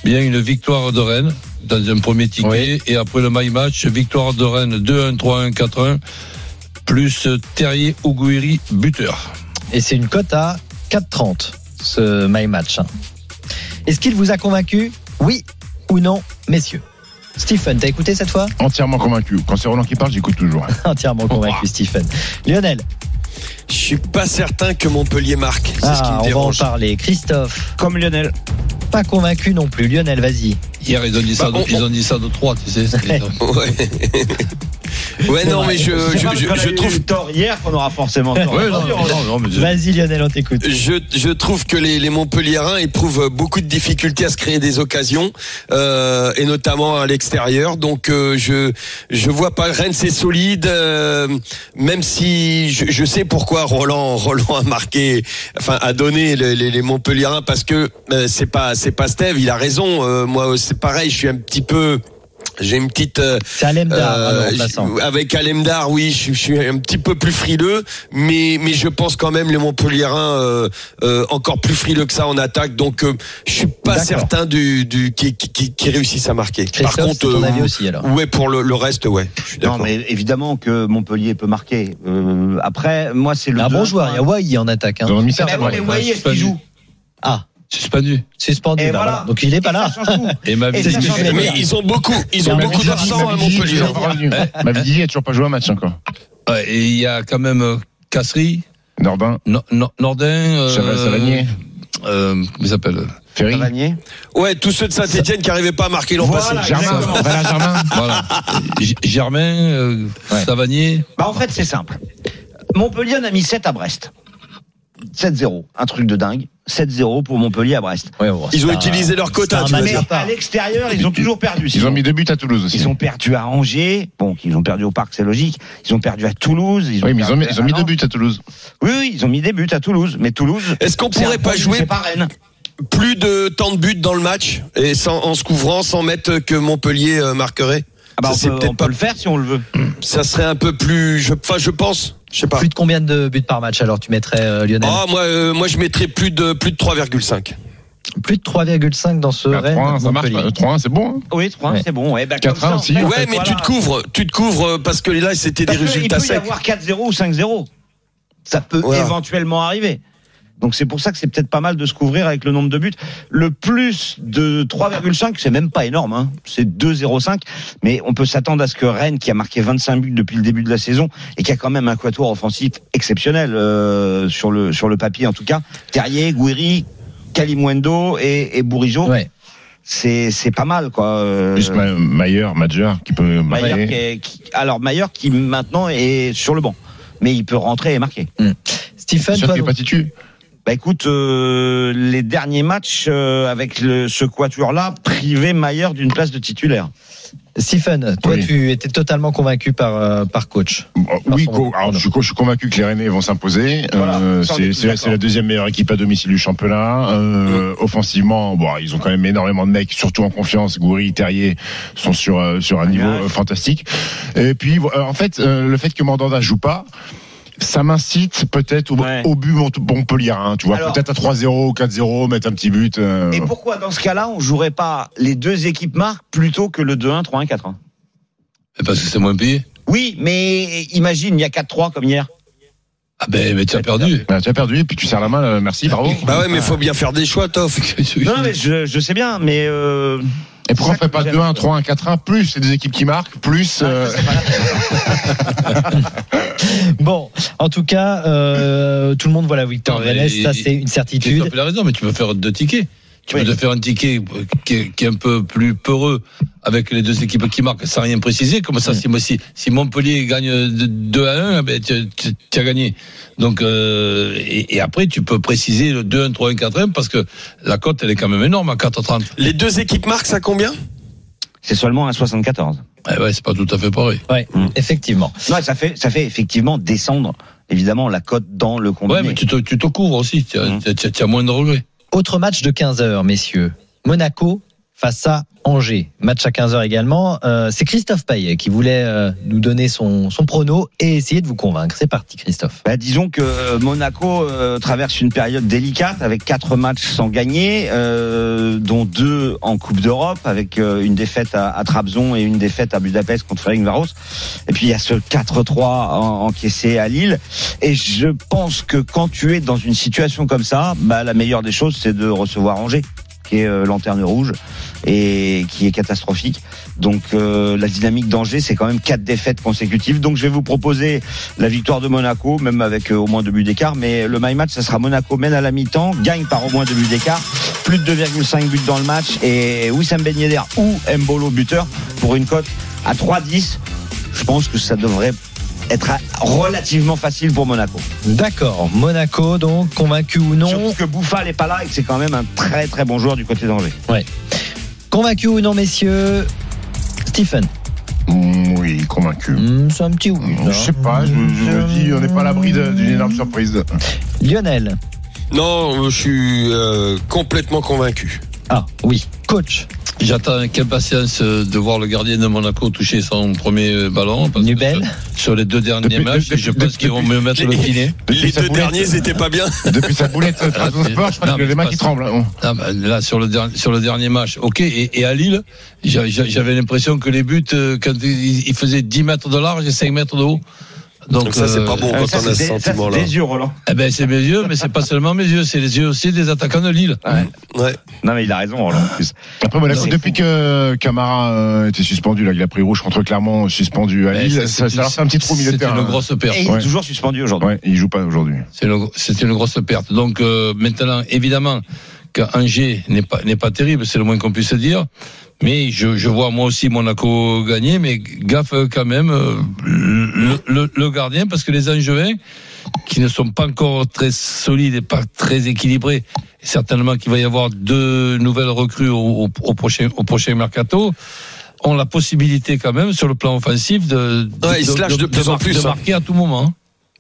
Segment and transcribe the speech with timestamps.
[0.05, 1.33] bien une victoire de Rennes
[1.67, 5.97] dans un premier ticket et après le my match, victoire de Rennes 2-1, 3-1, 4-1
[6.85, 9.31] plus Terrier Oguiri buteur.
[9.73, 10.57] Et c'est une cote à
[10.91, 11.51] 4,30,
[11.81, 12.79] ce My Match.
[12.79, 12.85] hein.
[13.87, 14.91] Est-ce qu'il vous a convaincu?
[15.19, 15.43] Oui
[15.89, 16.81] ou non, messieurs?
[17.37, 18.45] Stephen, t'as écouté cette fois?
[18.59, 19.37] Entièrement convaincu.
[19.45, 20.65] Quand c'est Roland qui parle, j'écoute toujours.
[20.85, 22.05] Entièrement convaincu, Stephen.
[22.45, 22.79] Lionel
[23.69, 25.67] Je suis pas certain que Montpellier marque.
[25.75, 26.57] C'est ce qui Ah, me on va en dérange.
[26.59, 26.95] parler.
[26.97, 28.31] Christophe Comme Lionel.
[28.91, 29.87] Pas convaincu non plus.
[29.87, 30.55] Lionel, vas-y.
[30.85, 32.69] Hier, ils ont dit ça, Bah, de, on- ils ont dit ça de 3, tu
[32.69, 32.85] sais.
[33.41, 33.73] Ouais.
[35.29, 38.53] ouais, non, mais je, je, je, je trouve tort hier qu'on aura forcément tort.
[38.53, 40.61] Ouais, non, non, non, mais je- Vas-y, Lionel, on t'écoute.
[40.67, 44.79] Je, je trouve que les, les Montpelliérains éprouvent beaucoup de difficultés à se créer des
[44.79, 45.31] occasions,
[45.71, 47.77] euh, et notamment à l'extérieur.
[47.77, 48.71] Donc euh, je
[49.09, 51.27] je vois pas Rennes c'est solide, euh,
[51.75, 55.23] même si je, je sais pourquoi Roland Roland a marqué,
[55.59, 59.39] enfin a donné les, les, les Montpelliérains parce que euh, c'est pas c'est pas Steve,
[59.39, 60.03] il a raison.
[60.03, 61.99] Euh, moi c'est pareil, je suis un petit peu
[62.59, 64.51] j'ai une petite euh, C'est Alemdar, euh,
[65.01, 69.15] avec Alemdar, oui, je, je suis un petit peu plus frileux, mais mais je pense
[69.15, 70.69] quand même les Montpelliérains euh,
[71.03, 72.75] euh, encore plus frileux que ça en attaque.
[72.75, 73.13] Donc euh,
[73.47, 76.65] je suis pas certain du du qui, qui, qui, qui réussissent à marquer.
[76.65, 79.29] Christophe, c'est ton avis aussi, alors ouais pour le, le reste, ouais.
[79.37, 81.95] Je suis Non, mais évidemment que Montpellier peut marquer.
[82.07, 83.61] Euh, après, moi, c'est le.
[83.61, 83.85] Un bon 2-1.
[83.85, 85.01] joueur, il y a Wai en attaque.
[85.01, 85.05] hein.
[85.09, 85.71] Ils ont mis Mais ouais.
[85.71, 86.59] mais voyez, est-ce qu'il joue?
[87.21, 88.23] Ah, Suspendu.
[88.37, 88.83] suspendu.
[88.83, 89.11] Et bah voilà.
[89.11, 89.25] voilà.
[89.27, 89.91] Donc il est pas là.
[90.45, 90.83] Et ma vie,
[91.33, 93.59] Mais ils ont beaucoup, ils ont beaucoup d'absents à Montpellier.
[93.79, 94.29] toujours pas revenu.
[94.63, 95.99] Ma vie n'a toujours pas joué un match encore.
[96.67, 97.77] Et il y a quand même euh,
[98.09, 98.61] Casserie,
[99.01, 101.45] Norbin, No- No- Nordin, euh, Chaval Savanier,
[102.05, 102.99] euh, comment il s'appelle
[103.33, 103.95] Ferry, Cavanier.
[104.35, 106.69] Ouais, tous ceux de Saint-Etienne qui n'arrivaient pas à marquer l'an Voilà, passé.
[106.69, 106.99] Germain.
[107.23, 107.83] Valin Germain.
[107.95, 108.25] Voilà.
[109.03, 110.45] Germain, euh, Ouais.
[110.45, 111.03] Savanier.
[111.17, 111.97] Bah, en fait, c'est simple.
[112.75, 114.13] Montpellier en a mis 7 à Brest.
[115.13, 115.65] 7-0.
[115.77, 116.47] Un truc de dingue.
[116.67, 118.11] 7-0 pour Montpellier à Brest.
[118.19, 121.69] Ouais, bon, Ils ont un- utilisé leur quota, tu à l'extérieur, ils ont toujours perdu.
[121.73, 122.77] Ils ont mis deux buts à Toulouse aussi.
[122.77, 124.09] Ils ont perdu à Angers.
[124.17, 125.57] Bon, ils ont perdu au Parc, c'est logique.
[125.87, 126.89] Ils ont perdu à Toulouse.
[126.91, 128.41] Ils ont Oui, mais ils ont mis, ils ont mis à deux buts à Toulouse.
[128.81, 130.17] Oui, oui, ils ont mis des buts à Toulouse.
[130.19, 130.75] Mais Toulouse.
[130.79, 132.27] Est-ce qu'on c'est pourrait pas jouer C'est pas Rennes.
[132.89, 136.39] plus de temps de but dans le match et sans, en se couvrant, sans mettre
[136.39, 137.83] que Montpellier euh, marquerait?
[138.17, 139.61] Ah bah, Ça, on c'est peut, peut-être on peut le faire si on le veut.
[140.01, 141.19] Ça serait un peu plus.
[141.19, 142.14] je- Enfin, je pense.
[142.31, 142.57] Je sais pas.
[142.57, 145.53] Plus de combien de buts par match alors tu mettrais euh, Lionel Ah, moi, euh,
[145.53, 147.53] moi, je mettrais plus de plus de 3,5.
[148.23, 150.29] Plus de 3,5 dans ce Bah, Rennes 3-1, ça marche.
[150.31, 150.51] Montpellier.
[150.51, 151.09] 3-1, c'est bon.
[151.17, 151.19] hein.
[151.33, 151.81] Oui, 3 Ouais.
[151.83, 152.13] c'est bon.
[152.13, 152.93] Ouais, bah, 4-1 comme ça, en aussi.
[152.93, 153.43] fait, Ouais, mais voilà.
[153.43, 156.23] tu te couvres, tu te couvres euh, parce que là, c'était des résultats Il peut
[156.23, 156.37] y secs.
[156.37, 157.65] avoir 4-0 ou 5-0.
[158.43, 159.01] Ça peut Voilà.
[159.03, 160.01] éventuellement arriver.
[160.61, 162.69] Donc c'est pour ça que c'est peut-être pas mal de se couvrir avec le nombre
[162.69, 162.91] de buts.
[163.29, 166.13] Le plus de 3,5, c'est même pas énorme.
[166.13, 166.31] Hein.
[166.45, 167.39] C'est 2,05.
[167.83, 170.41] Mais on peut s'attendre à ce que Rennes, qui a marqué 25 buts depuis le
[170.41, 174.49] début de la saison et qui a quand même un quatuor offensif exceptionnel euh, sur
[174.51, 175.59] le sur le papier en tout cas,
[175.91, 176.85] Terrier, Gouiri,
[177.33, 179.07] Kalimwendo et, et Bourigeau.
[179.09, 179.29] Ouais.
[179.83, 181.17] C'est c'est pas mal quoi.
[181.19, 183.87] Euh, Juste Ma- Mayer, Madger, qui peut Mayer marquer.
[183.87, 186.73] qui est- qui- alors Mayer qui maintenant est sur le banc,
[187.21, 188.27] mais il peut rentrer et marquer.
[188.97, 190.11] Stephen, qu'il est pas titu.
[190.65, 196.31] Bah écoute, euh, les derniers matchs euh, avec le, ce quatuor-là privaient Mayer d'une place
[196.31, 196.89] de titulaire.
[197.57, 198.45] Stephen, toi Oui.
[198.45, 200.87] tu étais totalement convaincu par, euh, par coach.
[200.95, 203.85] Bon, Oui, co- alors, je, je suis convaincu que les Rennais vont s'imposer.
[203.93, 207.09] Voilà, Euh, on est c'est la deuxième meilleure équipe à domicile du championnat.
[207.11, 210.79] Euh, Offensivement, bon, ils ont quand même énormément de mecs, surtout en confiance.
[210.79, 211.55] Goury, Terrier
[211.95, 213.85] sont sur euh, sur un niveau euh, fantastique.
[214.35, 216.83] Et puis, euh, en fait, euh, le fait que Mandanda joue pas.
[217.59, 219.21] Ça m'incite peut-être au, Ouais.
[219.25, 222.97] au but Mont- Montpellier, hein, tu vois, peut-être à 3-0, 4-0, mettre un petit but.
[222.97, 226.81] euh, Et pourquoi dans ce cas-là on jouerait pas les deux équipes marques plutôt que
[226.81, 227.75] le 2-1, 3-1, 4-1
[228.85, 229.65] Parce que c'est moins payé.
[229.87, 232.27] Oui, mais imagine, il y a 4-3 comme hier.
[233.19, 234.25] Ah ben, mais tu as perdu.
[234.27, 236.11] bah, tu as perdu, et puis tu serres la main, euh, merci, bravo.
[236.25, 237.79] Bah ouais, mais faut bien faire des choix, Toff.
[238.25, 240.19] Non, mais je, je sais bien, mais euh,
[240.69, 241.35] Et pourquoi on ça fait pas j'aime.
[241.35, 243.79] 2-1, 3-1, 4-1, plus c'est des équipes qui marquent, plus.
[243.83, 244.11] euh,
[246.99, 251.31] Bon, en tout cas, euh, tout le monde voit la victoire ça c'est une certitude.
[251.33, 252.87] Christophe il a raison, mais tu peux faire deux tickets.
[253.27, 253.43] Tu Oui.
[253.43, 254.21] peux te faire un ticket
[254.65, 256.21] qui est, qui est un peu plus peureux
[256.61, 258.61] avec les deux équipes qui marquent sans rien préciser.
[258.61, 262.59] Comme ça, si, si, si Montpellier gagne de 2 à 1, ben, tu, tu- tu
[262.59, 262.93] as gagné.
[263.39, 266.89] Donc, euh, et, et après, tu peux préciser le 2, 1, 3, 1, 4, 1
[266.89, 267.25] parce que
[267.63, 269.23] la cote, elle est quand même énorme à 4,30.
[269.39, 270.71] Les deux équipes marquent ça combien?
[271.65, 272.83] C'est seulement un 74.
[273.15, 274.19] Eh ouais, c'est pas tout à fait pareil.
[274.29, 275.31] Ouais, effectivement.
[275.49, 277.33] Non, ça fait, ça fait effectivement descendre
[277.69, 279.21] évidemment la cote dans le combiné.
[279.21, 280.43] Ouais, mais tu te, tu te couvres aussi.
[280.45, 281.83] Tu as, tu as- moins de regrets.
[282.11, 283.73] Autre match de 15h, messieurs.
[284.05, 284.61] Monaco
[284.95, 286.11] face à Angers.
[286.19, 287.39] Match à 15h également.
[287.43, 291.47] Euh, c'est Christophe Payet qui voulait euh, nous donner son, son prono et essayer de
[291.47, 291.95] vous convaincre.
[291.97, 292.81] C'est parti, Christophe.
[292.85, 297.87] Bah, disons que euh, Monaco euh, traverse une période délicate avec quatre matchs sans gagner,
[297.89, 302.57] euh, dont deux en Coupe d'Europe, avec euh, une défaite à, à Trabzon et une
[302.59, 304.05] défaite à Budapest contre Ferencváros.
[304.69, 307.39] Et puis il y a ce 4-3 en- encaissé à Lille.
[307.81, 311.63] Et je pense que quand tu es dans une situation comme ça, bah, la meilleure
[311.63, 313.01] des choses, c'est de recevoir Angers
[313.47, 314.51] qui est euh, lanterne rouge
[315.05, 316.61] et qui est catastrophique.
[316.97, 320.19] Donc euh, la dynamique d'Angers, c'est quand même quatre défaites consécutives.
[320.19, 321.21] Donc je vais vous proposer
[321.57, 323.95] la victoire de Monaco, même avec euh, au moins deux buts d'écart.
[323.95, 326.85] Mais le my match, ça sera Monaco mène à la mi-temps, gagne par au moins
[326.85, 327.41] deux buts d'écart,
[327.83, 331.87] plus de 2,5 buts dans le match et Wissam Ben Yedder ou Mbolo buteur
[332.19, 332.65] pour une cote
[333.05, 333.77] à 3,10.
[334.33, 335.33] Je pense que ça devrait
[335.89, 336.09] être
[336.41, 337.99] relativement facile pour Monaco.
[338.25, 338.89] D'accord.
[338.93, 342.17] Monaco, donc, convaincu ou non Surtout que Bouffal n'est pas là et que c'est quand
[342.17, 343.93] même un très très bon joueur du côté d'Angers.
[345.09, 346.45] Convaincu ou non, messieurs
[347.25, 347.65] Stephen?
[348.27, 349.51] Mm, oui, convaincu.
[349.51, 350.55] Hmm, C'est un petit oui.
[350.67, 353.83] Je sais pas, je, je me dis, on n'est pas à l'abri d'une énorme surprise.
[354.41, 354.97] Lionel?
[355.53, 358.41] Non, je suis euh, complètement convaincu.
[358.69, 359.25] Ah, oui.
[359.47, 359.87] Coach?
[360.21, 364.49] J'attends avec impatience euh, de voir le gardien de Monaco toucher son premier euh, ballon.
[364.49, 365.01] parce Nubel.
[365.33, 367.67] Sur, sur les deux derniers Depuis- matchs, depuis- je pense qu'ils vont me mettre le
[367.67, 368.13] depuis- pied.
[368.25, 369.65] Depuis Les deux boulette, derniers, c'était pas bien.
[369.91, 372.23] Depuis sa boulette Trabzonspor, je crois que les mains qui tremblent.
[372.25, 372.45] hein.
[372.61, 374.79] Ah bah, là, sur le, dernier, sur le dernier match, ok.
[374.79, 375.61] Et, et à Lille,
[376.03, 379.85] j'a- j'a- j'avais l'impression que les buts, euh, quand ils faisaient 10 mètres de large
[379.85, 380.61] et 5 mètres de haut.
[381.29, 383.17] Donc, Donc ça, c'est pas bon Euh, quand ça, on a c'est ce sentiment-là.
[383.17, 383.73] des yeux, Roland.
[383.89, 386.31] Eh ben, c'est mes yeux, mais c'est pas seulement mes yeux, c'est les yeux aussi
[386.31, 387.17] des attaquants de Lille.
[387.75, 387.93] Ouais.
[388.23, 388.99] Non mais il a raison Roland.
[388.99, 389.33] en plus.
[389.63, 393.69] Après, C'est depuis que Camara euh, était suspendu, là, il a pris rouge contre Clermont,
[393.69, 395.85] suspendu à Lille, c'est- ça, ça leur fait un petit trou au milieu de C'était
[395.85, 395.99] terrain.
[395.99, 396.55] une grosse perte.
[396.57, 396.79] Et il Ouais.
[396.79, 397.67] est toujours suspendu aujourd'hui.
[397.69, 398.55] Ouais, il joue pas aujourd'hui.
[398.71, 400.13] C'est une, c'est une grosse perte.
[400.13, 401.81] Donc euh, maintenant, évidemment,
[402.33, 405.05] qu'Angers n'est pas n'est pas terrible, c'est le moins qu'on puisse dire.
[405.63, 409.55] Mais je, je vois moi aussi Monaco gagner, mais gaffe quand même euh,
[410.45, 412.33] le, le, le gardien, parce que les Angevins,
[413.07, 416.23] qui ne sont pas encore très solides et pas très équilibrés,
[416.61, 420.55] et certainement qu'il va y avoir deux nouvelles recrues au, au, au prochain au prochain
[420.55, 421.13] mercato
[421.83, 425.25] ont la possibilité quand même sur le plan offensif de, Ouais, ils se lâchent de
[425.27, 425.83] plus en mar- plus, de hein.
[425.83, 426.63] marquer à tout moment.
[426.63, 426.73] hein.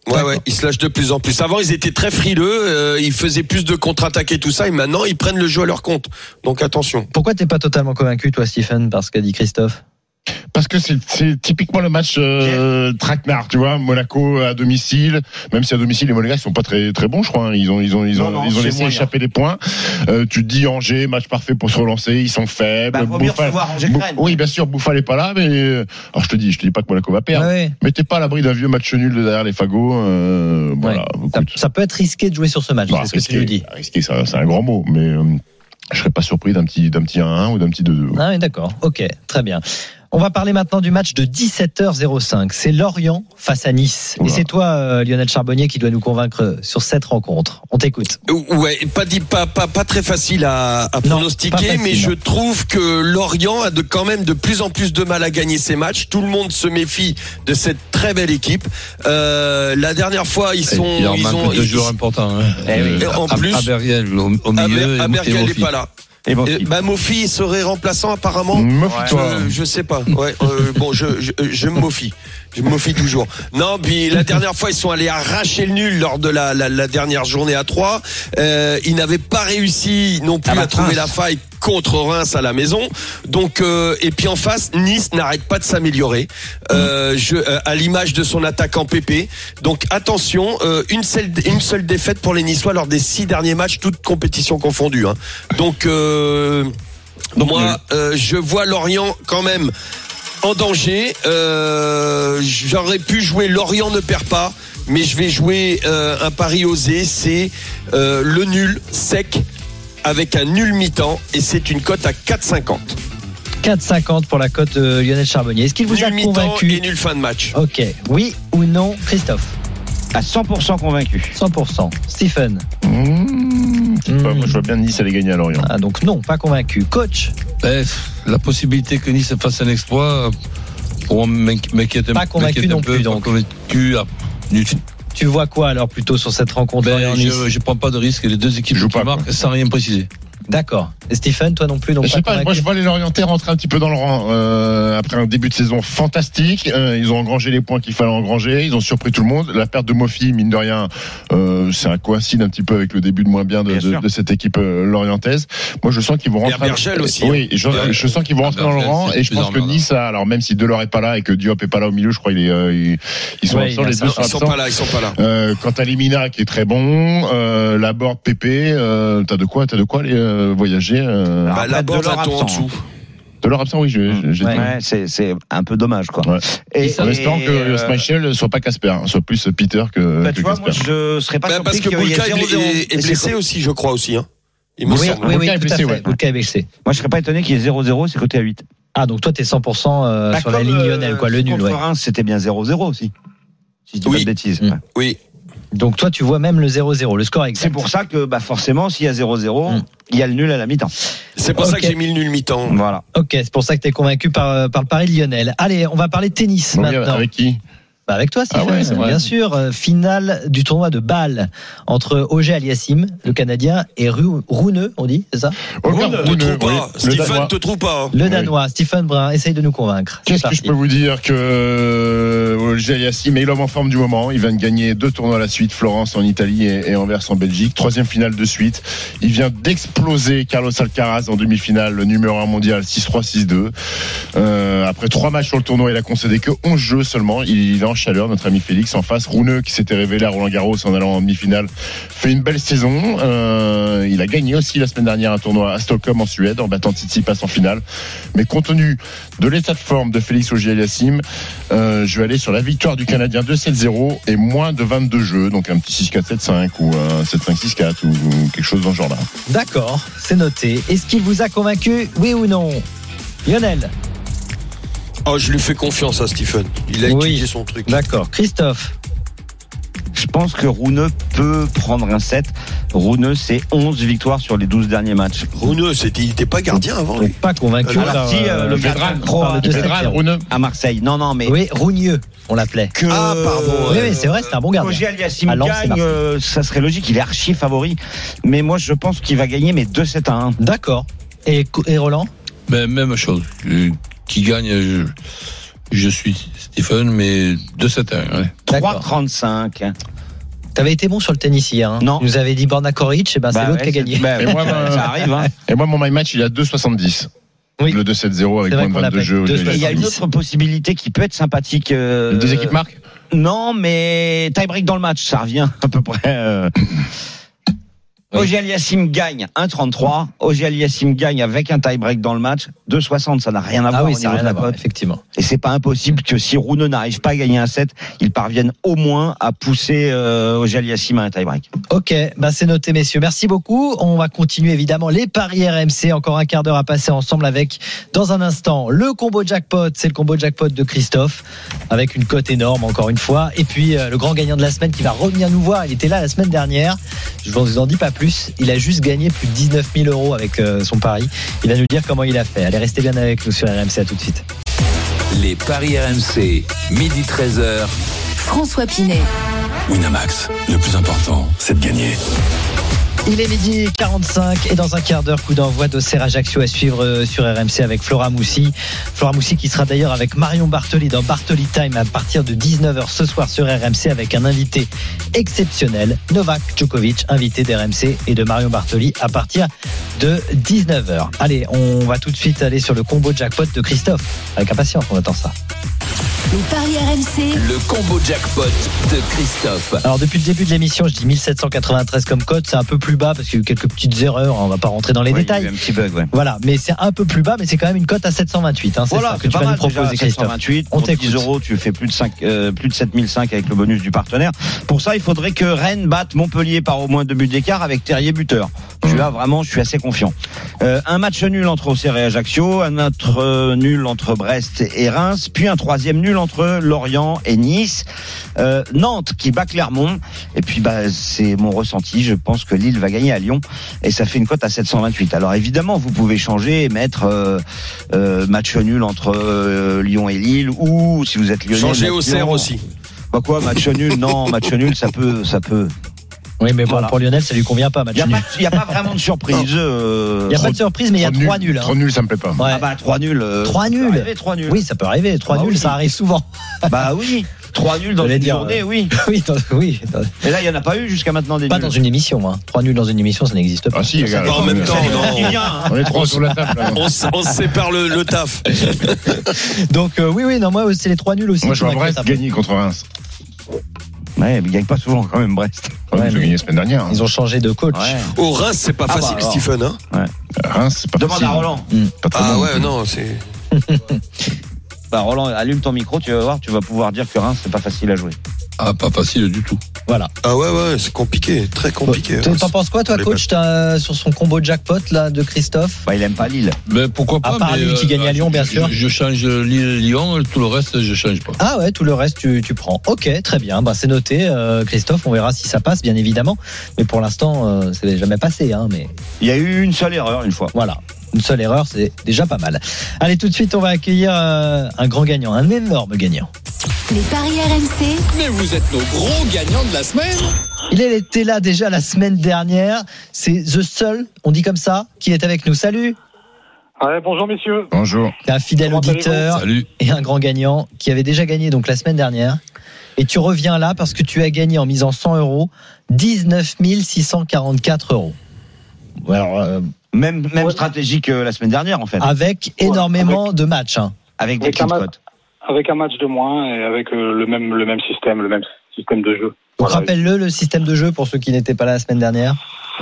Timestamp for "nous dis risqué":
33.39-34.01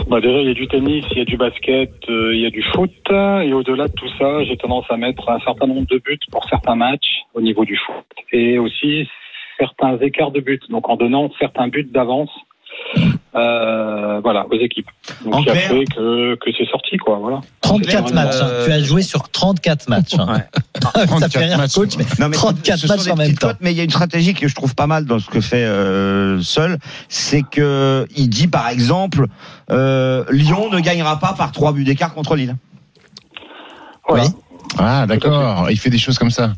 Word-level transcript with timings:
Bah 0.07 0.19
déjà, 0.21 0.39
il 0.39 0.47
y 0.47 0.51
a 0.51 0.53
du 0.55 0.67
tennis, 0.67 1.05
il 1.11 1.17
y 1.19 1.21
a 1.21 1.25
du 1.25 1.37
basket, 1.37 1.91
euh, 2.09 2.33
il 2.33 2.41
y 2.41 2.45
a 2.45 2.49
du 2.49 2.63
foot. 2.73 2.89
Et 3.11 3.53
au-delà 3.53 3.87
de 3.89 3.93
tout 3.93 4.09
ça, 4.17 4.43
j'ai 4.45 4.57
tendance 4.57 4.85
à 4.89 4.97
mettre 4.97 5.29
un 5.29 5.39
certain 5.41 5.67
nombre 5.67 5.85
de 5.87 5.97
buts 6.03 6.17
pour 6.31 6.43
certains 6.49 6.75
matchs 6.75 7.25
au 7.35 7.41
niveau 7.41 7.63
du 7.65 7.77
foot. 7.77 8.05
Et 8.31 8.57
aussi 8.57 9.07
certains 9.59 9.97
écarts 9.99 10.31
de 10.31 10.39
buts. 10.39 10.61
Donc 10.69 10.89
en 10.89 10.95
donnant 10.95 11.29
certains 11.39 11.67
buts 11.67 11.87
d'avance 11.93 12.31
euh, 13.35 14.19
voilà, 14.21 14.45
aux 14.49 14.53
équipes. 14.59 14.87
Donc 15.25 15.33
En 15.35 15.43
qui 15.43 15.49
a 15.49 15.53
clair- 15.53 15.69
fait 15.69 15.85
que, 15.85 16.35
que 16.35 16.49
c'est 16.57 16.69
sorti, 16.69 16.97
quoi. 16.97 17.17
Voilà. 17.19 17.41
34 17.61 18.07
C'est 18.09 18.13
matchs. 18.13 18.35
hein. 18.35 18.39
euh, 18.47 18.65
Tu 18.65 18.71
as 18.71 18.79
joué 18.83 19.01
sur 19.01 19.29
34 19.29 19.89
matchs. 19.89 20.13
hein. 20.19 20.27
Ouais. 20.33 20.45
ça 20.93 21.05
34 21.07 21.31
fait 21.31 21.45
rire, 21.45 21.57
matchs, 21.57 21.73
coach, 21.73 21.93
mais 21.97 22.05
Non, 22.19 22.29
mais 22.29 22.35
34 22.35 22.77
ce 22.79 22.87
sont 22.87 22.93
matchs 22.95 23.07
en 23.09 23.15
même 23.15 23.33
temps. 23.35 23.51
mais 23.61 23.71
il 23.71 23.77
y 23.77 23.81
a 23.81 23.83
une 23.83 23.89
stratégie 23.89 24.33
que 24.33 24.47
je 24.47 24.55
trouve 24.55 24.75
pas 24.75 24.87
mal 24.87 25.05
dans 25.05 25.19
ce 25.19 25.29
que 25.29 25.41
fait 25.41 25.63
euh, 25.65 26.41
Seul, 26.41 26.77
c'est 27.09 27.41
que 27.41 28.05
il 28.15 28.29
dit 28.29 28.47
par 28.47 28.69
exemple 28.69 29.25
euh, 29.71 30.23
Lyon 30.29 30.69
ne 30.71 30.79
gagnera 30.79 31.19
pas 31.19 31.33
par 31.33 31.51
trois 31.51 31.71
buts 31.73 31.83
d'écart 31.85 32.13
contre 32.13 32.35
Lille. 32.35 32.55
Voilà. 34.07 34.25
Oui. 34.25 34.29
Ah, 34.77 35.05
d'accord. 35.07 35.69
Il 35.69 35.77
fait 35.79 35.89
des 35.89 35.97
choses 35.97 36.17
comme 36.17 36.31
ça. 36.31 36.53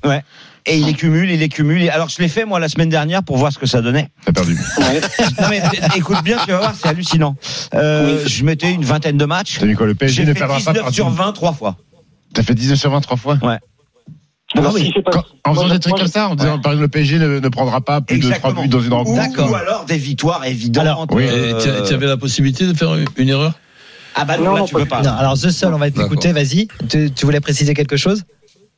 Et 0.67 0.77
il 0.77 0.85
les 0.85 0.93
cumule, 0.93 1.29
il 1.29 1.39
les 1.39 1.49
cumule. 1.49 1.81
Et 1.83 1.89
Alors 1.89 2.09
je 2.09 2.19
l'ai 2.21 2.27
fait 2.27 2.43
moi 2.45 2.59
la 2.59 2.69
semaine 2.69 2.89
dernière 2.89 3.21
pour 3.23 3.37
voir 3.37 3.51
ce 3.53 3.59
que 3.59 3.67
ça 3.67 3.81
donnait. 3.81 4.09
T'as 4.25 4.31
perdu. 4.31 4.57
Ouais. 4.79 5.01
Non 5.41 5.47
mais 5.49 5.61
écoute 5.95 6.23
bien, 6.23 6.37
tu 6.43 6.51
vas 6.51 6.57
voir, 6.57 6.73
c'est 6.75 6.87
hallucinant. 6.87 7.35
Euh, 7.75 8.23
Je 8.25 8.43
mettais 8.43 8.71
une 8.73 8.83
vingtaine 8.85 9.17
de 9.17 9.25
matchs. 9.25 9.57
T'as 9.59 9.65
vu 9.67 9.75
quoi 9.75 9.85
Le 9.85 9.95
PSG 9.95 10.23
ne 10.25 10.33
fait 10.33 10.39
perdra 10.39 10.55
pas 10.55 10.71
19 10.71 10.83
par 10.83 10.93
sur 10.93 11.09
20 11.09 11.31
trois 11.33 11.53
fois. 11.53 11.77
T'as 12.33 12.43
fait 12.43 12.55
19 12.55 12.79
sur 12.79 12.89
20 12.91 13.01
trois 13.01 13.17
fois 13.17 13.37
Alors, 14.55 14.77
si 14.77 14.91
c'est 14.95 15.01
pas- 15.03 15.11
quand- 15.11 15.23
en 15.43 15.53
faisant 15.53 15.69
des 15.69 15.79
trucs 15.79 15.95
comme 15.95 16.07
ça, 16.07 16.29
en 16.29 16.35
disant 16.35 16.59
par 16.59 16.71
exemple 16.71 16.81
le 16.83 16.87
PSG 16.87 17.19
ne, 17.19 17.39
ne 17.39 17.49
prendra 17.49 17.81
pas 17.81 18.01
plus 18.01 18.19
de 18.19 18.31
3 18.31 18.53
buts 18.53 18.67
dans 18.67 18.79
une 18.81 18.93
Ou, 18.93 18.95
rencontre. 18.95 19.49
ou 19.51 19.55
alors 19.55 19.85
des 19.85 19.97
victoires 19.97 20.45
évidentes. 20.45 21.09
oui. 21.11 21.23
Et 21.25 21.27
tu 21.61 21.69
euh, 21.69 21.85
tu 21.87 21.93
avais 21.93 22.07
la 22.07 22.17
possibilité 22.17 22.65
de 22.65 22.73
faire 22.73 22.95
une- 22.95 23.05
une 23.17 23.29
erreur? 23.29 23.53
Ah 24.17 24.23
bah 24.23 24.37
non, 24.37 24.45
Non, 24.45 24.55
là 24.55 24.61
tu 24.65 24.73
peux 24.73 24.85
pas 24.85 24.97
pas. 24.97 25.01
Non, 25.03 25.17
alors 25.17 25.33
The 25.37 25.49
Seul, 25.49 25.73
on 25.73 25.77
va 25.77 25.91
t'écouter, 25.91 26.31
vas-y. 26.31 26.67
Tu, 26.89 27.11
tu 27.11 27.25
voulais 27.25 27.41
préciser 27.41 27.73
quelque 27.73 27.97
chose? 27.97 28.23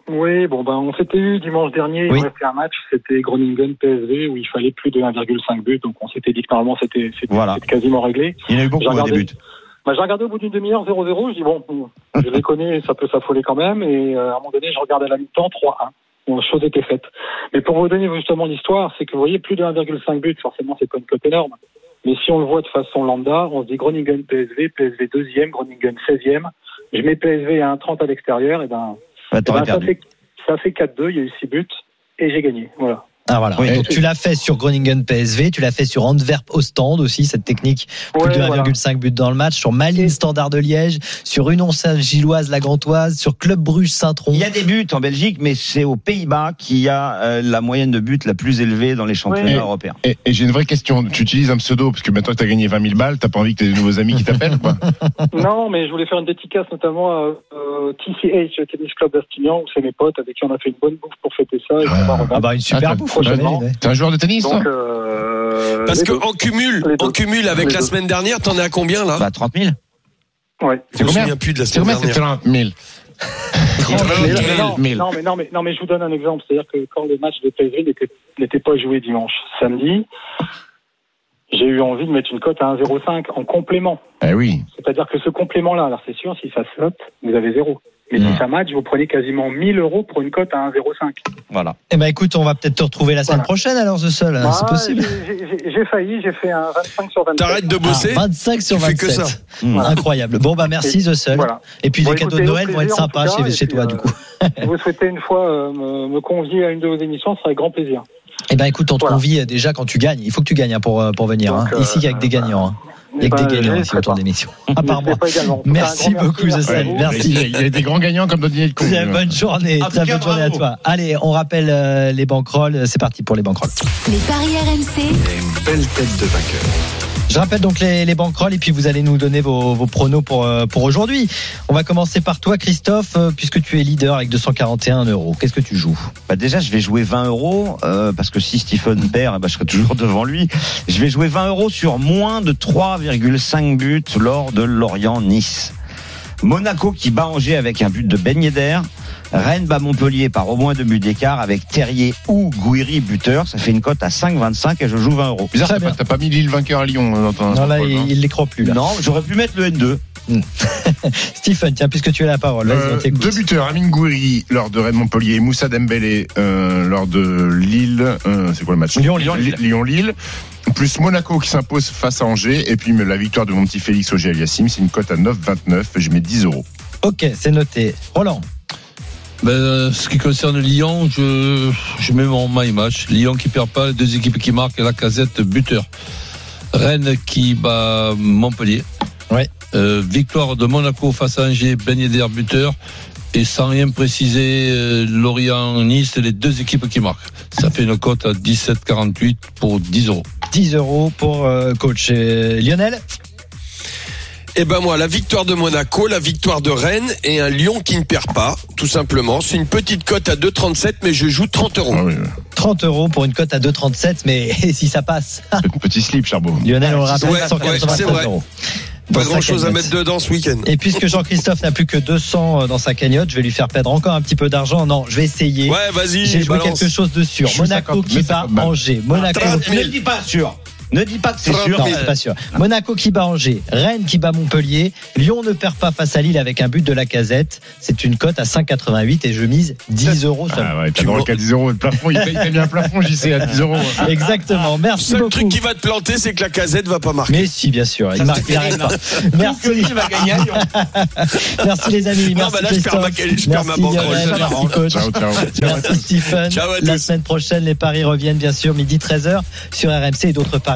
Oui, 0.10 0.48
bon 0.48 0.64
ben 0.64 0.74
on 0.76 0.94
s'était 0.94 1.18
eu 1.18 1.40
dimanche 1.40 1.72
dernier, 1.74 2.10
Oui. 2.10 2.20
il 2.20 2.24
restait 2.24 2.46
un 2.46 2.54
match, 2.54 2.74
c'était 2.90 3.20
Groningen 3.22 3.76
PSV 3.76 4.28
où 4.30 4.38
il 4.38 4.48
fallait 4.48 4.72
plus 4.72 4.90
de 4.90 5.02
1,5 5.02 5.62
but, 5.64 5.84
donc 5.84 5.96
on 6.02 6.08
s'était 6.08 6.32
dit 6.32 6.42
que 6.44 6.48
normalement 6.54 6.78
c'était 6.82 7.12
c'était 7.20 7.34
Voilà. 7.34 7.58
quasiment 7.60 8.00
réglé. 8.02 8.36
Il 8.48 8.56
y 8.56 8.58
en 8.58 8.62
a 8.62 8.66
eu 8.66 8.70
beaucoup 8.70 8.84
J'ai 8.84 8.90
à 8.90 8.94
des 8.94 9.02
regardé- 9.02 9.24
buts. 9.26 9.34
Bah, 9.86 9.94
j'ai 9.96 10.02
regardé 10.02 10.24
au 10.26 10.30
bout 10.30 10.38
d'une 10.40 10.52
demi-heure 10.52 10.86
0-0, 10.86 11.30
je 11.30 11.34
dis 11.36 11.44
bon, 11.44 11.64
je 12.16 12.30
les 12.30 12.42
connais, 12.42 12.80
ça 12.82 12.94
peut 12.94 13.08
s'affoler 13.10 13.42
quand 13.42 13.56
même, 13.56 13.84
et 13.84 14.16
euh, 14.16 14.32
à 14.32 14.36
un 14.36 14.40
moment 14.40 14.52
donné 14.52 14.72
je 14.74 14.80
regarde 14.80 15.04
à 15.04 15.08
la 15.10 15.18
mi-temps 15.18 15.50
3-1. 15.50 15.90
Bon, 16.28 16.42
chose 16.42 16.64
était 16.64 16.82
faite. 16.82 17.04
Mais 17.54 17.62
pour 17.62 17.78
vous 17.78 17.88
donner 17.90 18.10
justement 18.16 18.46
l'histoire, 18.46 18.94
c'est 18.98 19.06
que 19.06 19.14
vous 19.14 19.20
voyez 19.20 19.40
plus 19.40 19.56
de 19.58 19.64
1,5 19.64 20.20
but, 20.22 20.40
forcément 20.42 20.76
c'est 20.80 20.90
pas 20.90 20.98
une 21.00 21.06
cote 21.06 21.26
énorme. 21.26 21.54
Mais 22.06 22.16
si 22.24 22.32
on 22.32 22.40
le 22.40 22.46
voit 22.46 22.62
de 22.62 22.68
façon 22.68 23.04
lambda, 23.04 23.50
on 23.52 23.64
se 23.64 23.68
dit 23.68 23.76
Groningen 23.76 24.24
PSV, 24.24 24.70
PSV 24.70 25.08
deuxième, 25.14 25.50
Groningen 25.50 25.96
16e. 26.08 26.48
Je 26.94 27.02
mets 27.02 27.16
PSV 27.18 27.62
à 27.62 27.74
1,30 27.76 28.02
à 28.04 28.06
l'extérieur, 28.08 28.62
et 28.64 28.68
ben 28.68 28.96
Bah, 29.32 29.40
eh 29.40 29.52
ben, 29.52 29.66
ça, 29.66 29.80
fait, 29.80 30.00
fait 30.58 30.70
4-2, 30.70 31.10
il 31.10 31.16
y 31.18 31.20
a 31.20 31.24
eu 31.24 31.32
6 31.40 31.48
buts 31.48 31.68
et 32.20 32.30
j'ai 32.30 32.42
gagné. 32.42 32.70
Voilà. 32.78 33.07
Ah 33.30 33.40
voilà. 33.40 33.56
Oui. 33.60 33.74
Donc 33.74 33.88
tu 33.90 34.00
l'as 34.02 34.16
fait 34.16 34.36
sur 34.36 34.58
Groningen 34.58 35.04
PSV, 35.06 35.52
tu 35.52 35.62
l'as 35.62 35.72
fait 35.72 35.86
sur 35.86 36.06
Antwerp 36.06 36.44
Ostende 36.50 37.00
aussi 37.02 37.26
cette 37.26 37.44
technique 37.44 37.88
plus 38.14 38.24
Ouais, 38.24 38.38
de 38.38 38.46
voilà. 38.46 38.64
1,5 38.64 38.96
but 38.98 39.14
dans 39.14 39.30
le 39.30 39.36
match 39.36 39.56
sur 39.56 39.72
Malines 39.72 40.10
Standard 40.10 40.50
de 40.50 40.58
Liège, 40.58 40.98
sur 41.24 41.50
Union 41.50 41.72
Saint-Gilloise 41.72 42.50
La 42.50 42.60
Gantoise, 42.60 43.18
sur 43.18 43.38
Club 43.38 43.60
Bruges 43.60 43.90
Saint-Tron. 43.92 44.32
Il 44.34 44.40
y 44.40 44.44
a 44.44 44.50
des 44.50 44.64
buts 44.64 44.88
en 44.94 45.00
Belgique, 45.00 45.38
mais 45.42 45.56
c'est 45.56 45.84
aux 45.84 45.96
Pays-Bas 45.98 46.54
qu'il 46.58 46.78
y 46.78 46.90
a 46.90 47.16
euh, 47.22 47.42
la 47.44 47.62
moyenne 47.62 47.92
de 47.92 48.00
buts 48.00 48.20
la 48.26 48.34
plus 48.34 48.62
élevée 48.62 48.96
dans 48.96 49.06
les 49.06 49.16
championnats 49.16 49.48
Ouais. 49.52 49.54
européens. 49.56 49.94
Et, 50.04 50.18
et 50.26 50.34
j'ai 50.34 50.44
une 50.46 50.52
vraie 50.52 50.66
question. 50.66 51.04
Tu 51.04 51.24
utilises 51.24 51.52
un 51.52 51.58
pseudo 51.58 51.92
parce 51.92 52.02
que 52.04 52.12
maintenant 52.12 52.34
que 52.34 52.38
tu 52.38 52.44
as 52.44 52.48
gagné 52.48 52.68
20 52.68 52.82
000 52.82 52.96
balles, 52.96 53.18
t'as 53.20 53.30
pas 53.30 53.40
envie 53.40 53.56
que 53.56 53.64
tu 53.64 53.70
aies 53.70 53.74
de 53.74 53.78
nouveaux 53.78 54.00
amis 54.00 54.16
qui 54.16 54.24
t'appellent 54.24 54.58
pas 54.60 54.76
non, 55.34 55.70
mais 55.70 55.86
je 55.88 55.92
voulais 55.92 56.06
faire 56.06 56.20
une 56.20 56.26
dédicace 56.26 56.66
notamment 56.72 57.12
à 57.12 57.22
euh, 57.54 57.94
TCH, 57.94 58.58
le 58.58 58.66
Tennis 58.66 58.94
Club 58.96 59.12
d'Astignan, 59.14 59.60
où 59.62 59.66
c'est 59.74 59.82
mes 59.82 59.92
potes 59.92 60.18
avec 60.20 60.36
qui 60.36 60.44
on 60.46 60.54
a 60.54 60.58
fait 60.58 60.70
une 60.70 60.76
bonne 60.82 60.96
bouffe 60.96 61.14
pour 61.22 61.34
fêter 61.34 61.62
ça. 61.68 61.76
Et 61.76 61.88
on 61.88 61.92
va 61.92 62.06
Ah 62.10 62.16
remettre. 62.24 62.42
bah 62.42 62.54
une 62.56 62.62
super 62.62 62.92
Ah, 62.92 62.96
bouffe 62.96 63.17
T'es 63.80 63.88
un 63.88 63.94
joueur 63.94 64.12
de 64.12 64.18
tennis 64.18 64.44
Donc, 64.44 64.66
euh, 64.66 65.86
Parce 65.86 66.00
les 66.00 66.06
que 66.06 66.12
deux. 66.14 66.20
en 66.20 66.34
cumul, 66.34 66.84
Les 66.88 66.98
deux. 66.98 67.06
en 67.06 67.12
cumul 67.12 67.48
avec 67.50 67.72
la 67.74 67.82
semaine 67.82 68.08
dernière, 68.08 68.40
t'en 68.40 68.58
es 68.58 68.62
à 68.62 68.70
combien 68.70 69.06
là? 69.06 69.18
Bah 69.20 69.32
30 69.32 69.54
000. 69.58 69.70
Ouais. 70.62 70.82
Je 70.94 71.04
me 71.04 71.08
combien 71.08 71.22
souviens 71.22 71.36
plus 71.38 71.54
de 71.54 71.60
la 71.60 71.66
C'est 71.66 71.80
semaine 71.80 71.96
combien 71.96 72.14
c'est 72.14 72.20
dernière. 72.20 72.40
30 72.40 72.52
000 72.54 72.70
Mais, 72.70 73.84
Trente 73.84 74.04
mais 74.22 74.58
non, 74.58 74.78
mille. 74.78 74.98
non, 74.98 75.12
mais 75.14 75.22
non, 75.22 75.36
mais 75.36 75.50
non, 75.54 75.64
mais 75.64 75.74
je 75.76 75.80
vous 75.80 75.86
donne 75.86 76.02
un 76.02 76.12
exemple. 76.12 76.44
C'est-à-dire 76.48 76.70
que 76.72 76.80
quand 76.94 77.06
le 77.06 77.18
match 77.18 77.36
de 77.44 77.52
n'était 77.86 78.10
n'était 78.40 78.60
pas 78.60 78.76
joué 78.78 79.00
dimanche, 79.00 79.32
samedi, 79.60 80.06
j'ai 81.52 81.66
eu 81.66 81.82
envie 81.82 82.06
de 82.06 82.12
mettre 82.12 82.32
une 82.32 82.40
cote 82.40 82.58
à 82.62 82.76
1,05 82.76 83.26
en 83.36 83.44
complément. 83.44 84.00
Eh 84.26 84.34
oui. 84.34 84.64
C'est-à-dire 84.76 85.08
que 85.08 85.20
ce 85.20 85.30
complément-là, 85.30 85.86
alors 85.86 86.02
c'est 86.06 86.16
sûr, 86.16 86.36
si 86.42 86.50
ça 86.54 86.64
saute, 86.78 86.98
vous 87.24 87.36
avez 87.36 87.54
zéro. 87.54 87.80
Mais 88.10 88.20
si 88.20 88.38
ça 88.38 88.48
match, 88.48 88.70
vous 88.72 88.82
prenez 88.82 89.06
quasiment 89.06 89.50
1000 89.50 89.80
euros 89.80 90.02
pour 90.04 90.22
une 90.22 90.32
cote 90.32 90.48
à 90.54 90.70
1,05. 90.70 91.12
Voilà. 91.50 91.76
Eh 91.92 91.98
ben 91.98 92.06
écoute, 92.06 92.38
on 92.38 92.46
va 92.46 92.56
peut-être 92.56 92.76
te 92.76 92.84
retrouver 92.84 93.16
la 93.16 93.26
semaine 93.26 93.40
Voilà. 93.40 93.44
prochaine 93.44 93.76
alors 93.76 93.98
The 93.98 94.08
Seul, 94.10 94.34
hein, 94.38 94.50
c'est 94.54 94.64
Ah, 94.66 94.70
possible. 94.70 95.02
j'ai- 95.66 95.86
failli, 95.86 96.22
j'ai 96.22 96.32
fait 96.32 96.52
un 96.52 96.72
25 96.74 97.12
sur 97.12 97.26
27. 97.26 97.38
T'arrêtes 97.38 97.68
de 97.68 97.76
Ah, 97.76 97.80
bosser 97.86 98.14
25 98.14 98.62
sur 98.62 98.78
Tu 98.78 98.84
fais 98.84 98.94
que 98.94 99.06
27. 99.08 99.26
ça. 99.26 99.66
Mmh. 99.66 99.80
Incroyable. 99.80 100.40
Bon 100.40 100.56
bah 100.56 100.68
merci 100.70 101.00
The 101.04 101.14
Seul. 101.16 101.36
Voilà. 101.36 101.60
Et 101.84 101.90
puis 101.90 102.04
Bon, 102.04 102.12
les 102.12 102.16
cadeaux 102.18 102.38
de 102.38 102.44
Noël 102.44 102.70
vont 102.72 102.80
être 102.80 102.96
sympas 102.96 103.26
cas, 103.26 103.44
chez, 103.44 103.52
chez 103.52 103.66
puis, 103.68 103.76
toi 103.76 103.84
euh, 103.84 103.88
du 103.88 103.98
coup. 103.98 104.08
Si 104.58 104.66
vous 104.66 104.78
souhaitez 104.78 105.08
une 105.08 105.20
fois 105.20 105.46
euh, 105.46 105.74
me, 105.74 106.08
me 106.08 106.22
convier 106.22 106.64
à 106.66 106.70
une 106.72 106.80
de 106.80 106.88
vos 106.88 106.98
émissions, 106.98 107.36
ce 107.36 107.40
sera 107.40 107.50
avec 107.50 107.58
grand 107.58 107.72
plaisir. 107.72 108.04
Eh 108.50 108.56
ben 108.56 108.66
écoute, 108.66 108.92
on 108.92 108.98
te 108.98 109.02
Voilà. 109.02 109.16
convie 109.16 109.46
déjà 109.46 109.74
quand 109.74 109.86
tu 109.86 109.98
gagnes. 109.98 110.22
Il 110.24 110.32
faut 110.32 110.42
que 110.42 110.46
tu 110.48 110.54
gagnes 110.54 110.74
hein, 110.74 110.80
pour, 110.80 111.02
euh, 111.02 111.12
pour 111.12 111.28
venir. 111.28 111.54
Donc, 111.54 111.68
hein. 111.68 111.70
euh, 111.78 111.82
Ici, 111.82 111.94
il 111.98 112.04
y 112.04 112.08
a 112.08 112.14
que 112.14 112.20
des 112.20 112.30
gagnants. 112.30 112.68
hein. 112.68 112.76
Il 113.20 113.24
y 113.24 113.26
a 113.26 113.30
que 113.30 113.36
ben, 113.36 113.48
des 113.48 113.56
gagnants 113.56 113.76
ici 113.82 113.96
autour 113.96 114.14
l'émission. 114.14 114.50
À 114.76 114.84
part 114.84 115.02
moi. 115.02 115.16
Merci 115.66 116.14
beaucoup, 116.14 116.46
vous. 116.48 116.72
Merci. 117.00 117.30
Il 117.30 117.34
y, 117.34 117.38
a, 117.38 117.42
il 117.42 117.52
y 117.64 117.66
a 117.66 117.70
des 117.70 117.82
grands 117.82 117.98
gagnants 118.00 118.28
comme 118.28 118.42
dans 118.42 118.48
Dîner 118.48 118.68
de 118.70 118.74
con. 118.74 118.86
Très 118.86 119.06
bonne 119.08 119.32
journée. 119.32 119.80
Très 119.80 120.06
bonne 120.06 120.22
journée 120.22 120.42
à 120.44 120.50
toi. 120.52 120.78
Allez, 120.84 121.16
on 121.22 121.32
rappelle 121.32 121.68
euh, 121.70 122.12
les 122.12 122.26
banquerolles. 122.28 122.84
C'est 122.86 123.00
parti 123.00 123.24
pour 123.24 123.36
les 123.36 123.42
banquerolles. 123.42 123.72
Les 124.08 124.18
paris 124.20 124.56
RMC. 124.62 125.10
Une 125.10 125.64
belle 125.66 125.88
tête 125.88 126.18
de 126.20 126.26
vainqueur. 126.26 127.07
Je 127.30 127.40
rappelle 127.40 127.60
donc 127.60 127.80
les, 127.80 128.06
les 128.06 128.16
banquerolles 128.16 128.54
et 128.54 128.58
puis 128.58 128.72
vous 128.72 128.88
allez 128.88 129.04
nous 129.04 129.18
donner 129.18 129.42
vos, 129.42 129.76
vos 129.76 129.86
pronos 129.86 130.22
pour, 130.22 130.46
euh, 130.46 130.66
pour 130.66 130.84
aujourd'hui. 130.84 131.30
On 131.68 131.74
va 131.74 131.84
commencer 131.84 132.22
par 132.22 132.40
toi, 132.40 132.58
Christophe, 132.58 133.16
euh, 133.18 133.32
puisque 133.36 133.62
tu 133.62 133.80
es 133.80 133.84
leader 133.84 134.16
avec 134.16 134.30
241 134.30 135.06
euros. 135.06 135.36
Qu'est-ce 135.38 135.54
que 135.54 135.60
tu 135.60 135.76
joues? 135.76 136.00
Bah 136.30 136.38
déjà, 136.38 136.60
je 136.62 136.72
vais 136.72 136.80
jouer 136.80 137.04
20 137.04 137.26
euros 137.26 137.78
euh, 137.84 138.14
parce 138.14 138.30
que 138.30 138.40
si 138.40 138.60
Stephen 138.60 139.10
perd, 139.10 139.42
ben, 139.42 139.48
je 139.50 139.54
serai 139.54 139.66
toujours 139.66 139.96
devant 139.96 140.24
lui. 140.24 140.48
Je 140.88 141.00
vais 141.00 141.10
jouer 141.10 141.28
20 141.28 141.48
euros 141.48 141.70
sur 141.70 142.00
moins 142.00 142.42
de 142.42 142.54
3,5 142.54 143.78
buts 143.78 144.04
lors 144.18 144.54
de 144.54 144.64
Lorient-Nice. 144.64 145.74
Monaco 146.44 146.92
qui 146.92 147.12
bat 147.12 147.28
Angers 147.28 147.58
avec 147.58 147.82
un 147.82 147.90
but 147.90 148.08
de 148.08 148.16
Ben 148.16 148.42
Yedder. 148.42 148.80
Rennes 149.34 149.66
bat 149.66 149.80
Montpellier 149.80 150.30
par 150.30 150.48
au 150.50 150.56
moins 150.56 150.74
deux 150.74 150.84
buts 150.84 151.00
d'écart 151.00 151.40
avec 151.40 151.68
Terrier 151.68 152.14
ou 152.28 152.50
Gouiri 152.50 153.02
buteur. 153.02 153.48
Ça 153.48 153.58
fait 153.58 153.72
une 153.72 153.82
cote 153.82 154.02
à 154.02 154.08
5,25 154.10 154.76
et 154.80 154.88
je 154.90 154.98
joue 154.98 155.12
20 155.12 155.28
euros. 155.30 155.50
Bizarre, 155.52 155.68
t'as 155.70 155.74
pas, 155.76 155.80
bien. 155.80 155.96
t'as 155.98 156.06
pas 156.06 156.18
mis 156.18 156.30
Lille 156.30 156.50
vainqueur 156.50 156.82
à 156.82 156.86
Lyon 156.86 157.14
euh, 157.16 157.22
dans 157.24 157.34
ton 157.34 157.54
Non, 157.54 157.66
là, 157.66 157.80
il, 157.82 158.10
il 158.12 158.22
les 158.22 158.28
croit 158.30 158.46
plus. 158.46 158.64
Là. 158.66 158.74
Non, 158.74 158.90
j'aurais 159.02 159.22
pu 159.22 159.36
mettre 159.36 159.54
le 159.58 159.70
N2. 159.70 159.98
Stephen, 161.36 161.74
tiens, 161.74 161.88
puisque 161.90 162.12
tu 162.12 162.24
as 162.24 162.28
la 162.28 162.38
parole, 162.38 162.70
Euh, 162.72 163.00
deux 163.12 163.32
buteurs, 163.32 163.68
Amine 163.68 163.90
Gouiri 163.90 164.46
lors 164.50 164.70
de 164.70 164.80
Rennes 164.80 164.96
Montpellier 164.96 165.36
et 165.36 165.40
Moussa 165.40 165.70
Dembélé 165.70 166.28
euh, 166.38 166.88
lors 166.88 167.08
de 167.08 167.50
Lille. 167.54 168.18
euh, 168.26 168.52
c'est 168.54 168.66
quoi 168.66 168.74
le 168.74 168.80
match 168.80 168.98
Lyon-Lille. 168.98 169.56
Lyon-Lille. 169.60 170.14
Plus 170.76 171.00
Monaco 171.00 171.40
qui 171.40 171.50
s'impose 171.50 171.86
face 171.88 172.22
à 172.22 172.26
Angers. 172.26 172.70
Et 172.70 172.76
puis 172.76 172.92
la 172.94 173.16
victoire 173.18 173.46
de 173.46 173.54
mon 173.54 173.66
petit 173.66 173.80
Félix 173.80 174.12
Auger 174.12 174.32
Aliassime, 174.32 174.68
c'est 174.68 174.82
une 174.82 174.90
cote 174.90 175.10
à 175.12 175.16
9,29. 175.16 175.84
Je 175.96 176.10
mets 176.10 176.20
10 176.20 176.44
euros. 176.46 176.66
Ok, 177.04 177.26
c'est 177.34 177.52
noté. 177.52 177.96
Roland, 178.14 178.42
Ben, 179.44 179.52
euh, 179.52 179.92
ce 179.92 180.10
qui 180.10 180.18
concerne 180.18 180.60
Lyon, 180.60 181.10
je, 181.10 181.72
je 182.00 182.14
mets 182.14 182.26
mon 182.26 182.50
my 182.50 182.72
match. 182.72 183.08
Lyon 183.10 183.36
qui 183.36 183.50
perd 183.50 183.70
pas, 183.70 183.88
les 183.88 183.94
deux 183.94 184.16
équipes 184.16 184.40
qui 184.40 184.52
marquent 184.52 184.80
la 184.80 184.94
casette 184.94 185.42
buteur. 185.42 185.86
Rennes 186.74 187.16
qui 187.26 187.54
bat 187.54 188.14
Montpellier. 188.18 188.84
Ouais. 189.32 189.50
Euh, 189.76 190.02
victoire 190.08 190.56
de 190.56 190.66
Monaco 190.66 191.12
face 191.12 191.38
à 191.38 191.44
Angers, 191.44 191.76
Ben 191.76 192.00
Yedder 192.00 192.26
buteur. 192.30 192.74
Et 193.34 193.44
sans 193.44 193.68
rien 193.68 193.90
préciser, 193.90 194.70
euh, 194.72 195.06
Lorient-Nice, 195.08 196.16
les 196.18 196.32
deux 196.32 196.62
équipes 196.62 196.90
qui 196.90 197.00
marquent. 197.00 197.28
Ça 197.60 197.70
fait 197.70 197.84
une 197.84 197.98
cote 197.98 198.26
à 198.26 198.32
17,48 198.32 199.38
pour 199.56 199.80
10 199.80 200.08
euros. 200.08 200.24
10 200.54 200.76
euros 200.76 201.12
pour 201.18 201.46
euh, 201.46 201.74
coach 201.74 202.10
Lionel? 202.10 203.00
Eh 204.60 204.66
ben 204.66 204.80
moi, 204.80 204.98
la 204.98 205.06
victoire 205.06 205.46
de 205.46 205.54
Monaco, 205.54 206.08
la 206.08 206.18
victoire 206.20 206.62
de 206.62 206.72
Rennes 206.72 207.12
et 207.24 207.40
un 207.40 207.50
Lyon 207.50 207.80
qui 207.86 207.96
ne 207.98 208.04
perd 208.04 208.34
pas, 208.34 208.56
tout 208.76 208.88
simplement. 208.88 209.40
C'est 209.40 209.56
une 209.56 209.68
petite 209.68 210.04
cote 210.04 210.30
à 210.30 210.36
2,37, 210.36 210.94
mais 211.04 211.14
je 211.14 211.28
joue 211.28 211.46
30 211.46 211.78
euros. 211.78 211.94
Ah 211.96 212.04
oui, 212.04 212.14
ouais. 212.14 212.20
30 212.56 212.84
euros 212.84 213.08
pour 213.08 213.24
une 213.26 213.34
cote 213.34 213.54
à 213.54 213.60
2,37, 213.60 214.22
mais 214.26 214.52
si 214.74 214.88
ça 214.88 215.04
passe, 215.04 215.44
Petit 215.80 216.02
slip, 216.02 216.26
Charbot. 216.26 216.56
Lionel, 216.66 216.96
on 216.96 217.00
le 217.00 217.04
rappelle, 217.04 217.30
Ouais, 217.30 217.42
ouais, 217.42 217.48
193 217.48 217.96
c'est 217.98 218.04
vrai. 218.04 218.24
euros. 218.24 218.44
Pas 219.14 219.24
grand 219.24 219.40
chose 219.42 219.64
à 219.64 219.70
mettre 219.72 219.90
dedans 219.92 220.18
ce 220.20 220.32
week-end. 220.32 220.58
Et 220.66 220.76
puisque 220.76 221.06
Jean-Christophe 221.08 221.62
n'a 221.62 221.72
plus 221.72 221.86
que 221.86 221.98
200 221.98 222.68
dans 222.68 222.78
sa 222.80 222.94
cagnotte, 222.96 223.30
je 223.30 223.36
vais 223.36 223.42
lui 223.44 223.52
faire 223.52 223.68
perdre 223.70 223.92
encore 223.92 224.14
un 224.14 224.22
petit 224.22 224.36
peu 224.36 224.50
d'argent. 224.50 224.86
Non, 224.88 225.06
je 225.08 225.18
vais 225.18 225.24
essayer. 225.24 225.70
Ouais, 225.70 225.92
vas-y, 225.94 226.26
J'ai 226.26 226.42
joué 226.42 226.58
balance. 226.58 226.80
quelque 226.80 226.92
chose 226.92 227.12
de 227.14 227.24
sûr. 227.24 227.48
Je 227.48 227.62
Monaco 227.62 227.94
50, 227.94 228.06
qui 228.08 228.16
mais 228.18 228.22
bat 228.24 228.34
50 228.42 228.52
balles. 228.52 228.66
Angers. 228.66 229.02
Monaco. 229.06 229.40
30 229.40 229.70
Ne 229.70 229.76
000. 229.76 229.90
dis 229.90 230.02
pas 230.02 230.20
sûr. 230.26 230.58
Ne 230.94 231.04
dis 231.04 231.20
pas 231.20 231.34
que 231.34 231.40
c'est 231.42 231.52
30 231.52 231.66
sûr. 231.66 231.78
Non, 231.80 231.86
000. 231.86 231.98
c'est 232.00 232.06
pas 232.06 232.16
sûr. 232.16 232.34
Monaco 232.58 232.96
qui 232.96 233.12
bat 233.12 233.26
Angers, 233.26 233.62
Rennes 233.72 234.06
qui 234.06 234.18
bat 234.18 234.32
Montpellier, 234.32 234.94
Lyon 235.18 235.44
ne 235.44 235.52
perd 235.52 235.76
pas 235.76 235.92
face 235.92 236.16
à 236.16 236.22
Lille 236.22 236.38
avec 236.38 236.62
un 236.62 236.70
but 236.70 236.84
de 236.84 236.94
la 236.94 237.06
casette. 237.06 237.60
C'est 237.82 238.04
une 238.04 238.16
cote 238.18 238.40
à 238.40 238.44
5,88 238.44 239.20
et 239.24 239.34
je 239.34 239.44
mise 239.44 239.76
10 239.90 240.24
euros 240.26 240.48
seulement. 240.48 240.70
Ah 240.74 240.82
ouais, 240.84 240.92
t'as 240.92 241.04
droit 241.04 241.24
qu'à 241.24 241.36
10 241.36 241.52
euros. 241.52 241.70
Le 241.72 241.76
plafond, 241.78 242.10
il 242.12 242.20
t'a 242.22 242.50
mis 242.50 242.58
un 242.58 242.68
plafond, 242.68 243.02
j'y 243.02 243.18
sais, 243.18 243.34
à 243.34 243.46
10 243.46 243.60
euros. 243.62 243.76
Exactement. 244.08 244.78
Le 244.78 244.82
Merci 244.84 245.06
seul 245.06 245.20
beaucoup. 245.20 245.30
truc 245.32 245.50
qui 245.50 245.60
va 245.60 245.74
te 245.74 245.82
planter, 245.82 246.18
c'est 246.18 246.34
que 246.34 246.44
la 246.44 246.50
casette 246.50 246.88
va 246.88 247.00
pas 247.00 247.14
marquer. 247.14 247.34
Mais 247.34 247.48
si, 247.48 247.70
bien 247.70 247.86
sûr. 247.86 248.16
Il 248.16 248.24
marque, 248.24 248.44
il 248.48 248.78
pas. 248.78 248.88
Merci. 249.38 249.70
Il 249.76 249.94
va 249.94 250.08
gagner 250.08 250.32
à 250.32 250.38
Lyon. 250.38 250.54
Merci 251.66 251.92
les 251.92 252.08
amis. 252.08 252.34
Non, 252.36 252.48
Merci 252.50 252.52
bah 252.54 252.60
là, 252.62 252.70
je 252.74 252.80
perds 252.82 253.02
ma- 253.02 253.12
Christophe. 253.12 253.40
je 253.40 253.50
perds 253.50 253.66
ma 253.66 253.76
Merci 253.78 254.68
coach. 254.74 254.92
Ciao, 254.94 255.12
ciao. 255.12 255.32
Merci 255.62 255.96
Stephen. 255.96 256.52
Ciao 256.52 256.72
à 256.72 256.80
La 256.82 256.98
semaine 256.98 257.22
prochaine, 257.22 257.66
les 257.66 257.76
paris 257.76 258.04
reviennent 258.04 258.38
bien 258.38 258.52
sûr 258.54 258.74
midi 258.74 258.98
13h 258.98 259.42
sur 259.74 259.90
RMC 259.92 260.26
et 260.26 260.34
d'autres 260.34 260.60